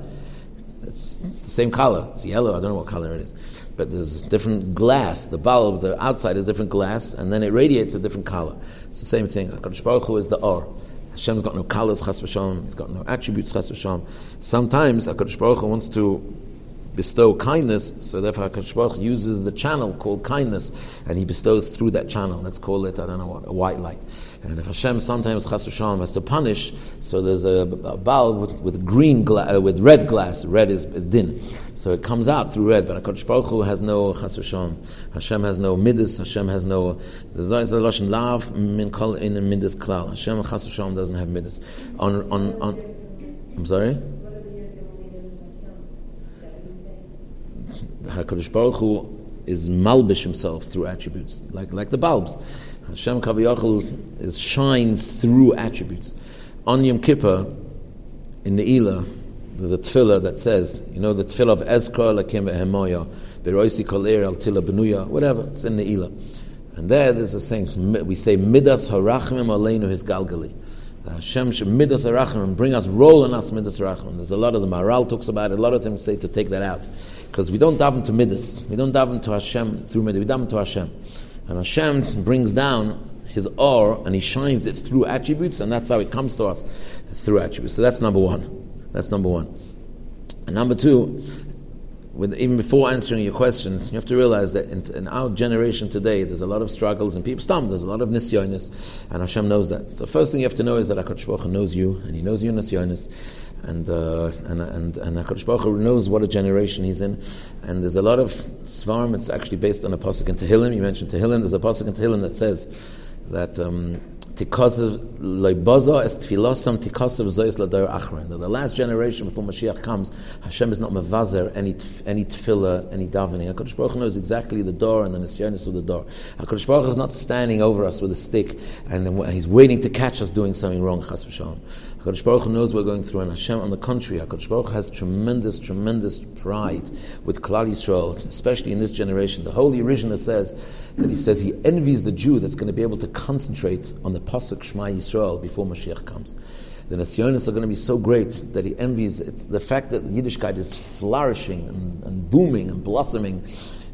[0.84, 2.08] It's, it's the same color.
[2.14, 3.34] It's yellow, I don't know what color it is.
[3.76, 5.26] But there's different glass.
[5.28, 8.56] The bulb, the outside is different glass, and then it radiates a different color.
[8.88, 9.50] It's the same thing.
[9.50, 10.74] HaKadosh Baruch Hu is the or.
[11.12, 12.64] Hashem's got no colors, chas v'shalom.
[12.64, 14.08] He's got no attributes, chas v'shalom.
[14.40, 16.46] Sometimes HaKadosh Baruch Hu wants to
[17.00, 20.70] bestow kindness, so therefore HaKadosh Baruch uses the channel called kindness,
[21.08, 22.41] and he bestows through that channel.
[22.41, 24.02] Let's call it, I don't know what, a white light.
[24.43, 27.60] And if Hashem sometimes Chas Shalom has to punish, so there's a,
[27.93, 30.43] a bulb with, with green gla- uh, with red glass.
[30.43, 31.41] Red is, is din,
[31.74, 32.86] so it comes out through red.
[32.86, 34.84] But Hakadosh Baruch Hu has no Chas Shalom.
[35.14, 36.18] Hashem has no midas.
[36.18, 37.00] Hashem has no.
[37.34, 40.10] There's a lashon lav min kol in midas klal.
[40.10, 41.62] Hashem Chas Shalom doesn't have midas.
[41.97, 42.74] On on on.
[43.56, 43.97] I'm sorry.
[48.04, 52.38] Hakadosh Baruch Hu is malbish himself through attributes, like like the bulbs.
[52.88, 56.14] Hashem Kaviyachal is shines through attributes.
[56.66, 57.45] On Yom Kippur,
[58.45, 59.06] in the Ela,
[59.56, 63.08] there's a tefillah that says, you know, the tefillah of Ezkar Lakim Behemoya,
[63.43, 65.47] Beroisi Kolir Al Tila Benuya, whatever.
[65.47, 66.12] It's in the Ela,
[66.76, 70.54] and there there's a saying we say Midas Harachmim Aleinu His Galgali.
[71.08, 74.18] Hashem midas arachim, bring us, roll on us midas arachim.
[74.18, 75.58] There's a lot of the Maral talks about it.
[75.58, 76.88] A lot of them say to take that out
[77.30, 78.60] because we don't daven to midas.
[78.70, 80.20] We don't daven to Hashem through midas.
[80.20, 80.92] We daven to Hashem,
[81.48, 86.00] and Hashem brings down His or and He shines it through attributes, and that's how
[86.00, 86.66] it comes to us
[87.14, 87.76] through attributes.
[87.76, 88.90] So that's number one.
[88.92, 89.54] That's number one.
[90.48, 91.24] And number two,
[92.14, 95.90] with, even before answering your question, you have to realize that in, in, our generation
[95.90, 97.70] today, there's a lot of struggles and people stumble.
[97.70, 99.96] There's a lot of nisyonis, and Hashem knows that.
[99.96, 102.16] So first thing you have to know is that Hakadosh Baruch Hu knows you, and
[102.16, 103.10] He knows your nisyonis,
[103.64, 107.22] and uh, and and and Hakadosh Baruch Hu knows what a generation He's in.
[107.64, 108.32] And there's a lot of
[108.66, 109.16] svarim.
[109.16, 110.76] It's actually based on a pasuk in Tehillim.
[110.76, 111.39] You mentioned Tehillim.
[111.39, 112.68] There's a pasuk in Tehillim that says
[113.30, 113.60] that.
[113.60, 114.01] Um.
[114.39, 114.45] The
[118.49, 120.12] last generation before Mashiach comes,
[120.43, 123.53] Hashem is not mevazer any any tefillah, any davening.
[123.53, 126.05] Hakadosh Baruch Hu knows exactly the door and the nisyanis of the door.
[126.38, 128.57] Hakadosh Baruch Hu is not standing over us with a stick
[128.89, 131.01] and he's waiting to catch us doing something wrong.
[131.03, 131.57] Chas v'shalom.
[132.00, 134.72] HaKadosh Baruch Hu knows we're going through, and Hashem, on the contrary, HaKadosh Baruch Hu
[134.72, 136.89] has tremendous, tremendous pride
[137.26, 139.43] with Klal Yisrael, especially in this generation.
[139.43, 140.58] The Holy Originator says
[140.97, 144.14] that he says he envies the Jew that's going to be able to concentrate on
[144.14, 146.36] the Pasuk Shema Yisrael before Mashiach comes.
[146.88, 150.58] The Nasyonis are going to be so great that he envies the fact that Yiddishkeit
[150.58, 153.43] is flourishing and, and booming and blossoming.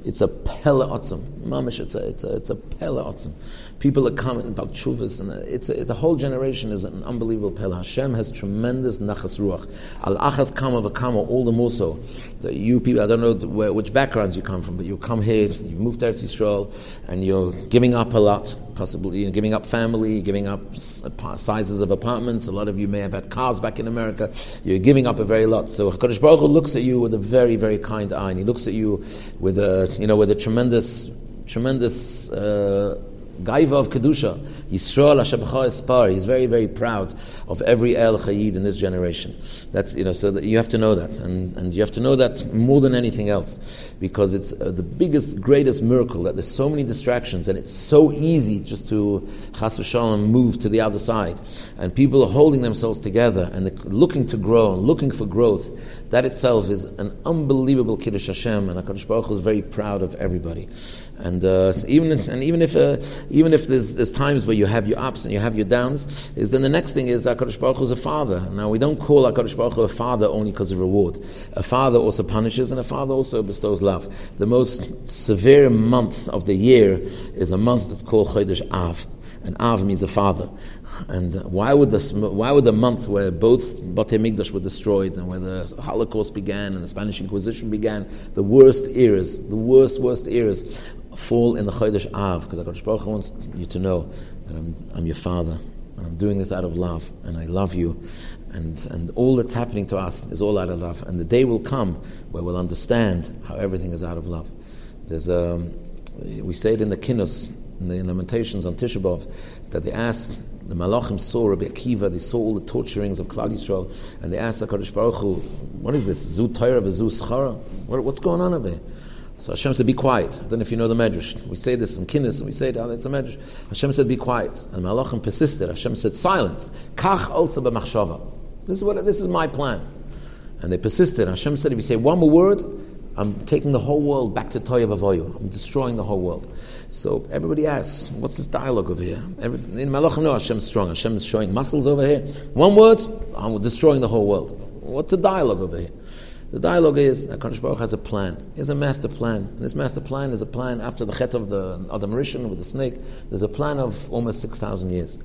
[0.05, 1.23] It's a pele otzim.
[1.39, 3.33] Mamish, it's a, it's a, it's a pele otzim.
[3.79, 7.49] People are coming about chuvas, and uh, it's a, the whole generation is an unbelievable
[7.49, 7.75] pele.
[7.75, 9.67] Hashem has tremendous nachas ruach.
[10.05, 11.99] Al achas kama v'kama, all the more so.
[12.41, 15.23] That you people, I don't know where, which backgrounds you come from, but you come
[15.23, 16.71] here, you move to Eretz Yisrael,
[17.07, 21.81] and you're giving up a lot, possibly you know, giving up family, giving up sizes
[21.81, 22.47] of apartments.
[22.47, 24.31] A lot of you may have had cars back in America.
[24.63, 25.71] You're giving up a very lot.
[25.71, 28.45] So Hakadosh Baruch Hu looks at you with a very, very kind eye, and He
[28.45, 29.03] looks at you
[29.39, 31.09] with a, you know, with a tremendous,
[31.47, 32.29] tremendous.
[32.29, 33.01] Uh,
[33.43, 34.37] Gaiva of Kedusha,
[34.71, 36.11] Yisrael Espar.
[36.11, 37.13] He's very, very proud
[37.47, 39.35] of every El Chayid in this generation.
[39.71, 41.17] That's, you know, so that you have to know that.
[41.17, 43.59] And, and you have to know that more than anything else.
[43.99, 48.11] Because it's uh, the biggest, greatest miracle that there's so many distractions and it's so
[48.11, 49.27] easy just to,
[49.57, 51.39] Chas v'shalom, move to the other side.
[51.77, 55.69] And people are holding themselves together and looking to grow and looking for growth.
[56.09, 58.69] That itself is an unbelievable Kiddush Hashem.
[58.69, 60.69] And HaKadosh Baruch Hu is very proud of everybody.
[61.17, 62.97] And uh, so even and even if uh,
[63.29, 66.29] even if there's, there's times where you have your ups and you have your downs,
[66.35, 68.41] is then the next thing is Hakadosh Baruch Hu is a father.
[68.51, 71.17] Now we don't call Hakadosh Baruch Hu a father only because of reward.
[71.53, 74.13] A father also punishes, and a father also bestows love.
[74.39, 76.99] The most severe month of the year
[77.35, 79.07] is a month that's called Chodesh Av,
[79.45, 80.49] and Av means a father.
[81.07, 85.27] And why would the why would the month where both Batei Mikdash were destroyed and
[85.27, 90.27] where the Holocaust began and the Spanish Inquisition began, the worst eras, the worst worst
[90.27, 90.81] eras,
[91.15, 94.11] fall in the Chodesh Av, because HaKadosh Baruch Hu wants you to know
[94.47, 95.57] that I'm, I'm your father,
[95.97, 98.01] and I'm doing this out of love, and I love you,
[98.51, 101.03] and, and all that's happening to us is all out of love.
[101.03, 101.95] And the day will come
[102.31, 104.49] where we'll understand how everything is out of love.
[105.07, 105.61] There's a,
[106.23, 109.31] we say it in the Kinus, in the Lamentations on Tisha B'Av,
[109.71, 113.51] that they asked, the Malachim saw Rabbi Akiva, they saw all the torturings of Klal
[113.51, 115.35] Yisrael, and they asked HaKadosh Baruch Hu,
[115.81, 116.19] what is this?
[116.19, 117.55] Zu Torah v'zu Schara?
[117.85, 118.79] What, what's going on over here?
[119.37, 120.33] So Hashem said, be quiet.
[120.33, 121.45] I don't know if you know the Medrash.
[121.45, 123.37] We say this in Kinnis, and we say it, oh, it's a Medrash.
[123.67, 124.51] Hashem said, be quiet.
[124.71, 125.69] And Malachim persisted.
[125.69, 126.71] Hashem said, silence.
[126.95, 128.31] Kach also b'machshava.
[128.65, 129.85] This is what, this is my plan.
[130.61, 131.27] And they persisted.
[131.27, 132.63] Hashem said, if you say one more word,
[133.17, 135.35] I'm taking the whole world back to Toyav Avoyu.
[135.35, 136.51] I'm destroying the whole world.
[136.95, 139.21] So everybody asks, what's this dialogue over here?
[139.41, 140.87] Every, in Malachim, no, Hashem's strong.
[140.87, 142.21] Hashem is showing muscles over here.
[142.53, 143.01] One word,
[143.35, 144.57] I'm destroying the whole world.
[144.81, 145.89] What's the dialogue over here?
[146.51, 148.37] The dialogue is that Kadosh Baruch has a plan.
[148.53, 149.35] He has a master plan.
[149.35, 152.59] And this master plan is a plan after the chet of the Adam Rishon with
[152.59, 152.93] the snake.
[153.29, 155.17] There's a plan of almost 6,000 years.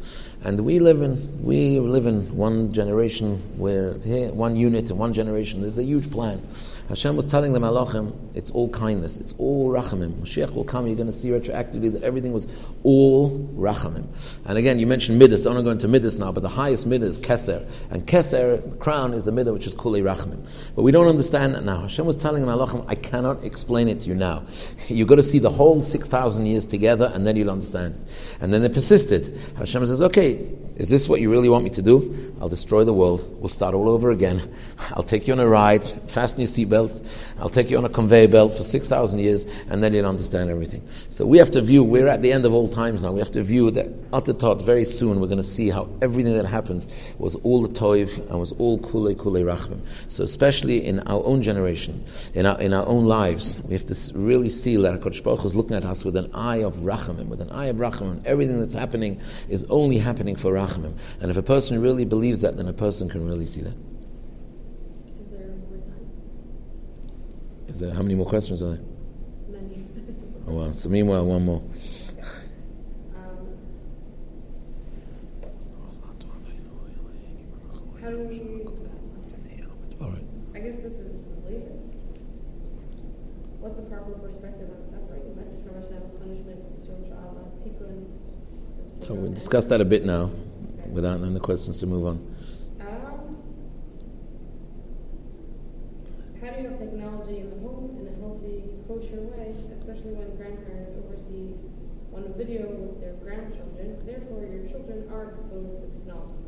[0.42, 5.12] And we live in, we live in one generation where, here, one unit in one
[5.12, 6.44] generation, there's a huge plan.
[6.90, 10.12] Hashem was telling the Malachim, it's all kindness, it's all rachamim.
[10.14, 12.48] Mashiach will come, you're going to see retroactively that everything was
[12.82, 14.08] all rachamim.
[14.44, 17.16] And again, you mentioned Midas, I'm not going to Midas now, but the highest Midas
[17.16, 17.64] is Keser.
[17.90, 20.44] And Keser, the crown, is the Midah which is Kulei rachamim.
[20.74, 21.82] But we don't understand that now.
[21.82, 24.42] Hashem was telling the Malachim, I cannot explain it to you now.
[24.88, 28.02] You've got to see the whole 6,000 years together, and then you'll understand it.
[28.40, 29.40] And then they persisted.
[29.56, 30.44] Hashem says, okay,
[30.80, 32.34] is this what you really want me to do?
[32.40, 33.36] I'll destroy the world.
[33.38, 34.50] We'll start all over again.
[34.94, 37.06] I'll take you on a ride, fasten your seatbelts.
[37.38, 40.82] I'll take you on a conveyor belt for 6,000 years, and then you'll understand everything.
[41.10, 43.30] So we have to view, we're at the end of all times now, we have
[43.32, 43.90] to view that
[44.38, 46.86] top, very soon, we're going to see how everything that happened
[47.18, 49.80] was all the toiv and was all kule kule rachmim.
[50.08, 54.18] So especially in our own generation, in our, in our own lives, we have to
[54.18, 57.42] really see that HaKadosh Baruch is looking at us with an eye of rachamim, with
[57.42, 58.24] an eye of rachamim.
[58.24, 59.20] Everything that's happening
[59.50, 60.69] is only happening for rachamim.
[60.76, 63.74] And if a person really believes that, then a person can really see that.
[65.20, 66.10] Is there, more time?
[67.68, 68.80] Is there, how many more questions are there?
[69.48, 69.86] Many.
[70.48, 70.72] Oh, wow.
[70.72, 71.62] So meanwhile, one more.
[73.14, 73.54] Um,
[78.00, 78.40] how do we?
[80.00, 80.24] All right.
[80.54, 81.12] I guess this is
[81.44, 81.78] related.
[83.60, 85.22] What's the proper perspective on suffering?
[85.28, 89.06] The message from Hashem, punishment, Yisroel Sha'ala, Tikkun.
[89.06, 90.30] So we discussed that a bit now,
[90.92, 92.36] without any questions to move on.
[92.80, 93.36] Um,
[96.40, 100.36] how do you have technology in the home in a healthy, kosher way, especially when
[100.36, 101.56] grandparents overseas
[102.10, 104.04] want to video with their grandchildren?
[104.04, 106.42] Therefore, your children are exposed to technology.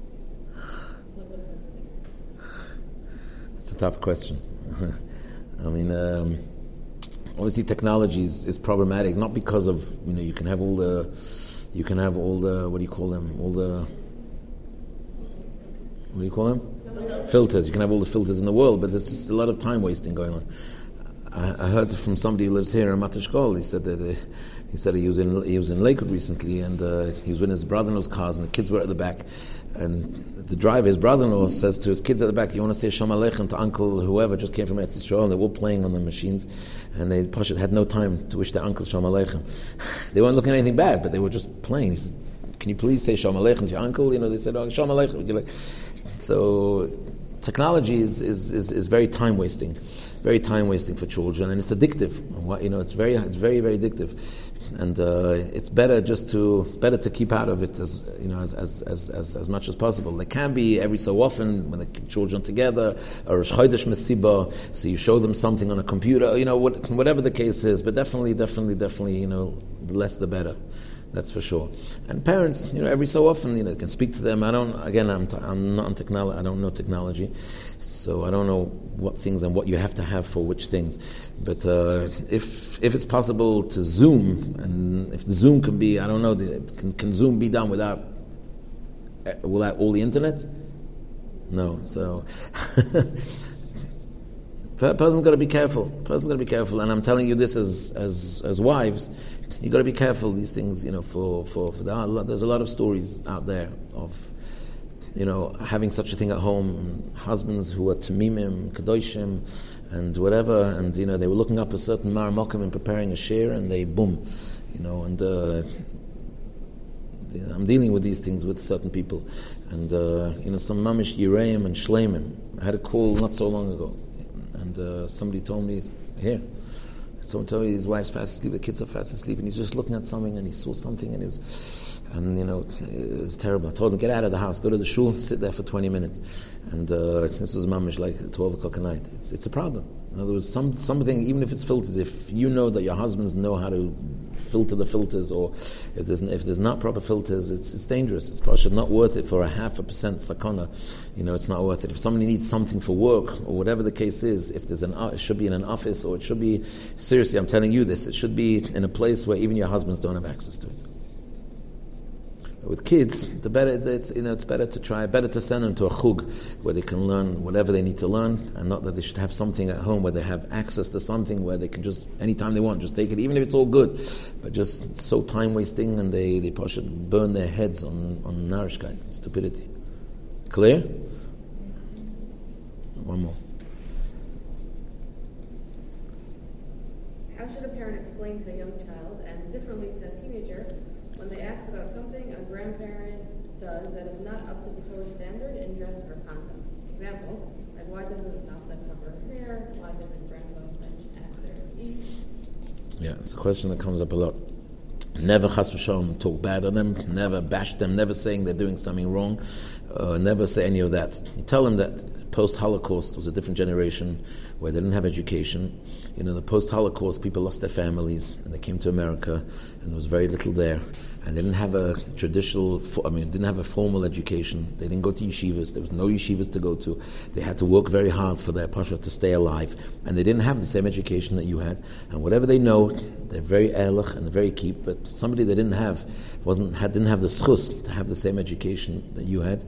[1.14, 1.82] What would that be?
[3.59, 4.40] It's a tough question.
[5.64, 6.38] I mean, um,
[7.36, 11.14] obviously, technology is, is problematic, not because of you know you can have all the
[11.72, 13.86] you can have all the what do you call them all the
[16.13, 16.83] what do you call them
[17.27, 17.67] filters.
[17.67, 19.59] You can have all the filters in the world, but there's just a lot of
[19.59, 20.47] time wasting going on.
[21.33, 23.57] I, I heard from somebody who lives here in Matashkol.
[23.57, 24.15] He said that uh,
[24.71, 27.51] he said he was in he was in Lakewood recently, and uh, he was with
[27.51, 29.21] his brother-in-law's cars, and the kids were at the back.
[29.75, 32.79] And the driver, his brother-in-law, says to his kids at the back, "You want to
[32.79, 35.85] say Shalom Aleichem to Uncle whoever just came from Eretz Yisrael?" And they were playing
[35.87, 36.47] on the machines,
[36.95, 39.43] and they Pashat had no time to wish their uncle Shalom Aleichem.
[40.13, 41.93] They weren't looking at anything bad, but they were just playing.
[41.93, 41.99] He
[42.59, 44.91] "Can you please say Shalom Aleichem to your uncle?" You know, they said, "Oh, Shalom
[44.91, 45.49] Aleichem." Like,
[46.23, 46.89] so
[47.41, 49.75] technology is, is, is, is very time wasting,
[50.23, 52.14] very time wasting for children, and it's addictive.
[52.62, 54.16] You know, it's very it's very very addictive,
[54.79, 58.39] and uh, it's better just to better to keep out of it as you know
[58.39, 60.12] as, as, as, as, as much as possible.
[60.16, 62.97] There can be every so often when the children together
[63.27, 67.20] or chodesh mesiba, so you show them something on a computer, you know, what, whatever
[67.20, 67.83] the case is.
[67.83, 70.55] But definitely, definitely, definitely, you know, the less the better.
[71.13, 71.71] That's for sure.
[72.09, 74.43] And parents, you know, every so often, you know, can speak to them.
[74.43, 74.81] I don't.
[74.83, 76.39] Again, I'm, t- I'm not on technology.
[76.39, 77.31] I don't know technology,
[77.81, 78.65] so I don't know
[78.97, 80.99] what things and what you have to have for which things.
[81.39, 86.07] But uh, if if it's possible to Zoom, and if the Zoom can be, I
[86.07, 88.03] don't know, the, can, can Zoom be done without
[89.27, 90.43] uh, without all the internet?
[91.51, 91.81] No.
[91.85, 92.25] So.
[94.79, 95.91] Person's got to be careful.
[96.05, 99.11] Person's got to be careful, and I'm telling you this as as as wives
[99.63, 100.85] you got to be careful these things.
[100.85, 104.31] You know, for for, for the, there's a lot of stories out there of
[105.15, 109.41] you know having such a thing at home, husbands who are tamimim, kadoshim,
[109.91, 113.17] and whatever, and you know they were looking up a certain maramokim and preparing a
[113.17, 114.27] share, and they boom,
[114.75, 115.23] you know, and.
[115.23, 115.63] Uh,
[117.55, 119.27] I'm dealing with these things with certain people,
[119.71, 122.37] and uh, you know some mamish yireim and shleimim.
[122.61, 123.97] I had a call not so long ago,
[124.53, 125.83] and uh, somebody told me
[126.19, 126.43] here
[127.35, 130.07] Me his wife's fast asleep, the kids are fast asleep, and he's just looking at
[130.07, 131.39] something and he saw something and it was,
[132.13, 133.69] and you know, it was terrible.
[133.69, 135.63] I told him, get out of the house, go to the shul, sit there for
[135.63, 136.21] 20 minutes.
[136.71, 139.03] And uh, this was mamish like 12 o'clock at night.
[139.17, 139.89] It's, it's a problem.
[140.13, 143.35] In other words, some, something, even if it's filtered, if you know that your husbands
[143.35, 143.97] know how to
[144.37, 145.53] filter the filters, or
[145.97, 148.29] if there's, if there's not proper filters, it's, it's dangerous.
[148.29, 150.69] It's probably not worth it for a half a percent sakana.
[151.17, 151.91] You know, it's not worth it.
[151.91, 155.19] If somebody needs something for work, or whatever the case is, if there's an, it
[155.19, 156.63] should be in an office, or it should be,
[156.97, 159.99] seriously, I'm telling you this, it should be in a place where even your husbands
[159.99, 161.02] don't have access to it
[162.65, 165.75] with kids, the better it's you know it's better to try better to send them
[165.75, 166.31] to a chug
[166.63, 169.33] where they can learn whatever they need to learn, and not that they should have
[169.33, 172.61] something at home where they have access to something where they can just anytime they
[172.61, 174.09] want just take it, even if it's all good,
[174.43, 178.97] but just so time wasting and they they should burn their heads on on narishkeit,
[179.13, 179.69] stupidity.
[180.49, 180.81] Clear?
[183.03, 183.35] One more.
[187.37, 190.67] How should a parent explain to a young child and differently to a teenager
[191.17, 193.23] when they ask about something a grandparent
[193.81, 196.66] does that is not up to the Torah standard in dress or conduct.
[196.95, 199.68] Example, like why doesn't Southside cover her hair?
[199.77, 201.49] Why doesn't grandpa French after
[201.81, 202.03] eat?
[203.01, 204.35] Yeah, it's a question that comes up a lot.
[205.18, 209.11] Never chas v'shalom talk bad on them, never bash them, never saying they're doing something
[209.11, 209.41] wrong,
[209.95, 211.20] uh, never say any of that.
[211.37, 214.25] You tell them that post-Holocaust was a different generation
[214.59, 215.79] where they didn't have education.
[216.16, 219.45] You know, the post-Holocaust people lost their families and they came to America
[219.83, 220.81] and there was very little there
[221.25, 224.75] and they didn't have a traditional, I mean, didn't have a formal education.
[224.79, 225.73] They didn't go to yeshivas.
[225.73, 227.01] There was no yeshivas to go to.
[227.35, 230.43] They had to work very hard for their pasha to stay alive, and they didn't
[230.43, 231.83] have the same education that you had.
[232.11, 234.85] And whatever they know, they're very ehrlich and they're very keep.
[234.85, 236.11] But somebody they didn't have
[236.45, 239.64] wasn't had, didn't have the schus to have the same education that you had.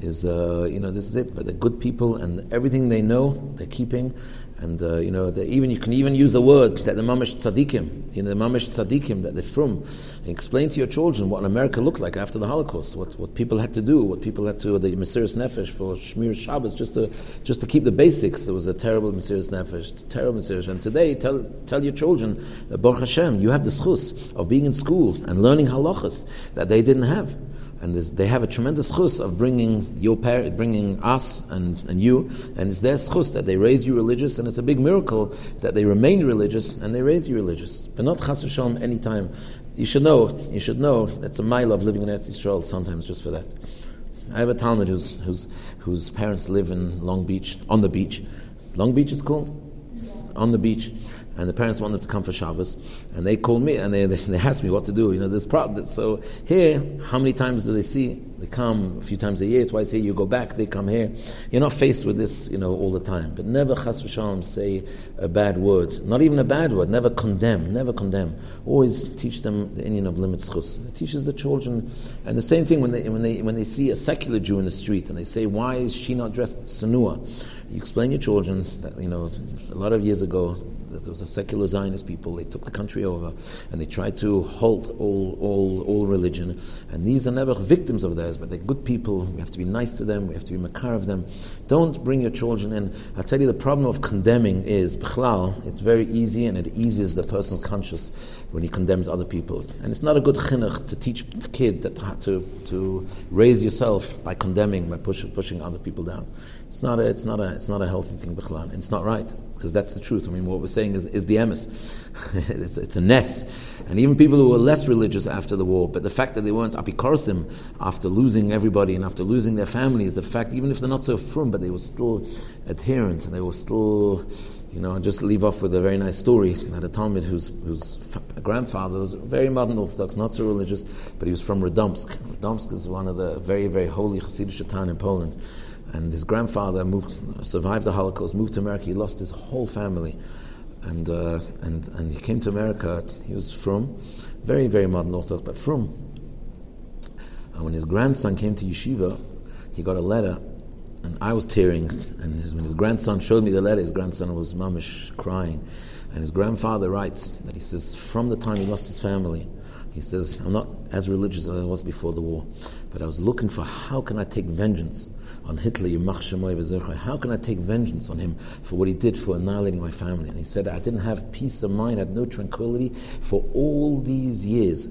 [0.00, 1.34] Is uh, you know this is it.
[1.34, 4.14] But they're good people, and everything they know they're keeping,
[4.62, 8.14] and uh, you know, even you can even use the word that the mamish tzaddikim,
[8.14, 9.84] you know, the mamish tzaddikim that they're from.
[10.26, 13.74] explain to your children what America looked like after the Holocaust, what, what people had
[13.74, 17.10] to do, what people had to the Mesiris Nefesh for Shmir Shabbos, just to
[17.42, 18.44] just to keep the basics.
[18.44, 20.68] There was a terrible Mesiris Nefesh, terrible Mesiris.
[20.68, 24.72] And today, tell tell your children Baruch Hashem, you have the schus of being in
[24.72, 27.36] school and learning halachas that they didn't have
[27.82, 32.30] and they have a tremendous chus of bringing your parent, bringing us and, and you,
[32.56, 35.74] and it's their chus that they raise you religious, and it's a big miracle that
[35.74, 37.80] they remain religious and they raise you religious.
[37.80, 39.32] But not chas v'shalom anytime.
[39.74, 43.04] You should know, you should know, it's a mile of living in Eretz Yisrael sometimes
[43.04, 43.46] just for that.
[44.32, 45.48] I have a Talmud whose, whose,
[45.80, 48.22] whose parents live in Long Beach, on the beach.
[48.76, 49.58] Long Beach it's called?
[50.36, 50.92] On the beach
[51.36, 52.76] and the parents want them to come for Shabbos,
[53.14, 55.12] and they call me and they, they, ask me what to do.
[55.12, 55.86] You know, this problem.
[55.86, 58.20] So here, how many times do they see?
[58.38, 60.06] They come a few times a year, twice a year.
[60.06, 61.12] You go back, they come here.
[61.50, 63.34] You're not faced with this, you know, all the time.
[63.34, 64.82] But never chas v'shalom say
[65.18, 66.04] a bad word.
[66.04, 66.90] Not even a bad word.
[66.90, 67.72] Never condemn.
[67.72, 68.36] Never condemn.
[68.66, 70.78] Always teach them the Indian of limits chus.
[70.78, 71.90] It teaches the children,
[72.24, 74.64] and the same thing when they when they when they see a secular Jew in
[74.64, 77.20] the street and they say, "Why is she not dressed sanua?"
[77.70, 79.30] You explain your children that you know
[79.70, 80.58] a lot of years ago
[81.00, 82.36] there was a secular Zionist people.
[82.36, 83.32] They took the country over
[83.70, 86.60] and they tried to halt all, all, all religion.
[86.90, 89.24] And these are never victims of theirs, but they're good people.
[89.24, 90.28] We have to be nice to them.
[90.28, 91.26] We have to be makar of them.
[91.68, 92.94] Don't bring your children in.
[93.16, 97.14] I tell you, the problem of condemning is, bichlal, it's very easy and it eases
[97.14, 98.12] the person's conscience
[98.50, 99.60] when he condemns other people.
[99.82, 104.34] And it's not a good chinuch to teach kids that to, to raise yourself by
[104.34, 106.26] condemning, by push, pushing other people down.
[106.72, 108.72] It's not a, it's not a, it's not a healthy thing, bichlal.
[108.72, 110.26] It's not right because that's the truth.
[110.26, 111.68] I mean, what we're saying is, is the emes.
[112.48, 113.44] it's, it's, a ness.
[113.88, 116.50] And even people who were less religious after the war, but the fact that they
[116.50, 120.88] weren't apikorsim after losing everybody and after losing their families, the fact, even if they're
[120.88, 122.26] not so frum, but they were still
[122.66, 124.26] adherent and they were still,
[124.72, 126.56] you know, I'll just leave off with a very nice story.
[126.72, 127.98] I had a Talmud whose, whose
[128.42, 130.84] grandfather was very modern Orthodox, not so religious,
[131.18, 132.16] but he was from Radomsk.
[132.16, 135.38] Radomsk is one of the very, very holy Hasidic town in Poland.
[135.92, 138.86] And his grandfather moved, survived the Holocaust, moved to America.
[138.86, 140.16] He lost his whole family,
[140.82, 143.04] and uh, and and he came to America.
[143.26, 143.96] He was from
[144.42, 145.94] very very modern Orthodox, but from.
[147.54, 149.20] And when his grandson came to yeshiva,
[149.74, 150.38] he got a letter,
[151.02, 151.90] and I was tearing.
[152.22, 155.62] And his, when his grandson showed me the letter, his grandson was mamish crying,
[156.12, 159.46] and his grandfather writes that he says from the time he lost his family.
[159.92, 162.46] He says, I'm not as religious as I was before the war,
[162.90, 165.10] but I was looking for how can I take vengeance
[165.44, 165.88] on Hitler,
[166.94, 170.28] how can I take vengeance on him for what he did for annihilating my family?
[170.28, 174.00] And he said, I didn't have peace of mind, I had no tranquility for all
[174.00, 174.88] these years.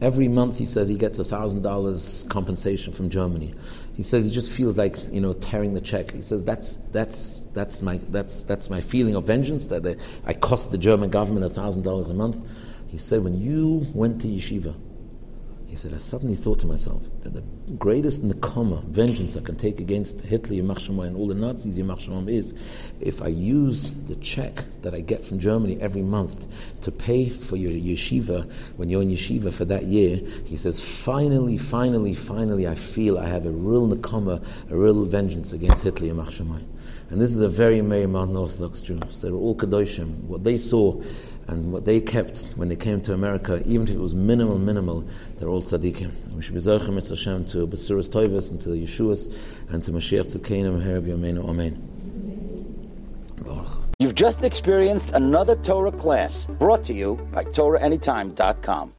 [0.00, 3.54] Every month, he says he gets $1,000 compensation from Germany.
[3.94, 6.10] He says he just feels like, you know, tearing the check.
[6.10, 10.70] He says that's, that's, that's, my, that's, that's my feeling of vengeance, that I cost
[10.70, 12.46] the German government $1,000 a month.
[12.88, 14.74] He said, when you went to yeshiva,
[15.76, 17.42] He said, I suddenly thought to myself that the
[17.74, 22.54] greatest nakama, vengeance I can take against Hitler, Yimach and all the Nazis, Yimach is
[22.98, 26.48] if I use the check that I get from Germany every month
[26.80, 30.18] to pay for your yeshiva when you're in yeshiva for that year.
[30.46, 35.52] He says, finally, finally, finally, I feel I have a real nakama, a real vengeance
[35.52, 36.40] against Hitler, Yimach
[37.10, 39.20] And this is a very Mary Mountain Orthodox Jews.
[39.20, 40.22] They were all Kadoshim.
[40.22, 41.02] What they saw
[41.48, 45.04] and what they kept when they came to America, even if it was minimal, minimal,
[45.38, 46.10] they're all tzaddikim.
[46.34, 49.32] We should be zaychim Hashem to Basuras Toivas and to the Yeshuas
[49.68, 51.48] and to Mashiach Tzidkeinu Herab Yomeinu.
[51.48, 51.92] Amen.
[53.98, 58.92] You've just experienced another Torah class brought to you by TorahAnytime.com.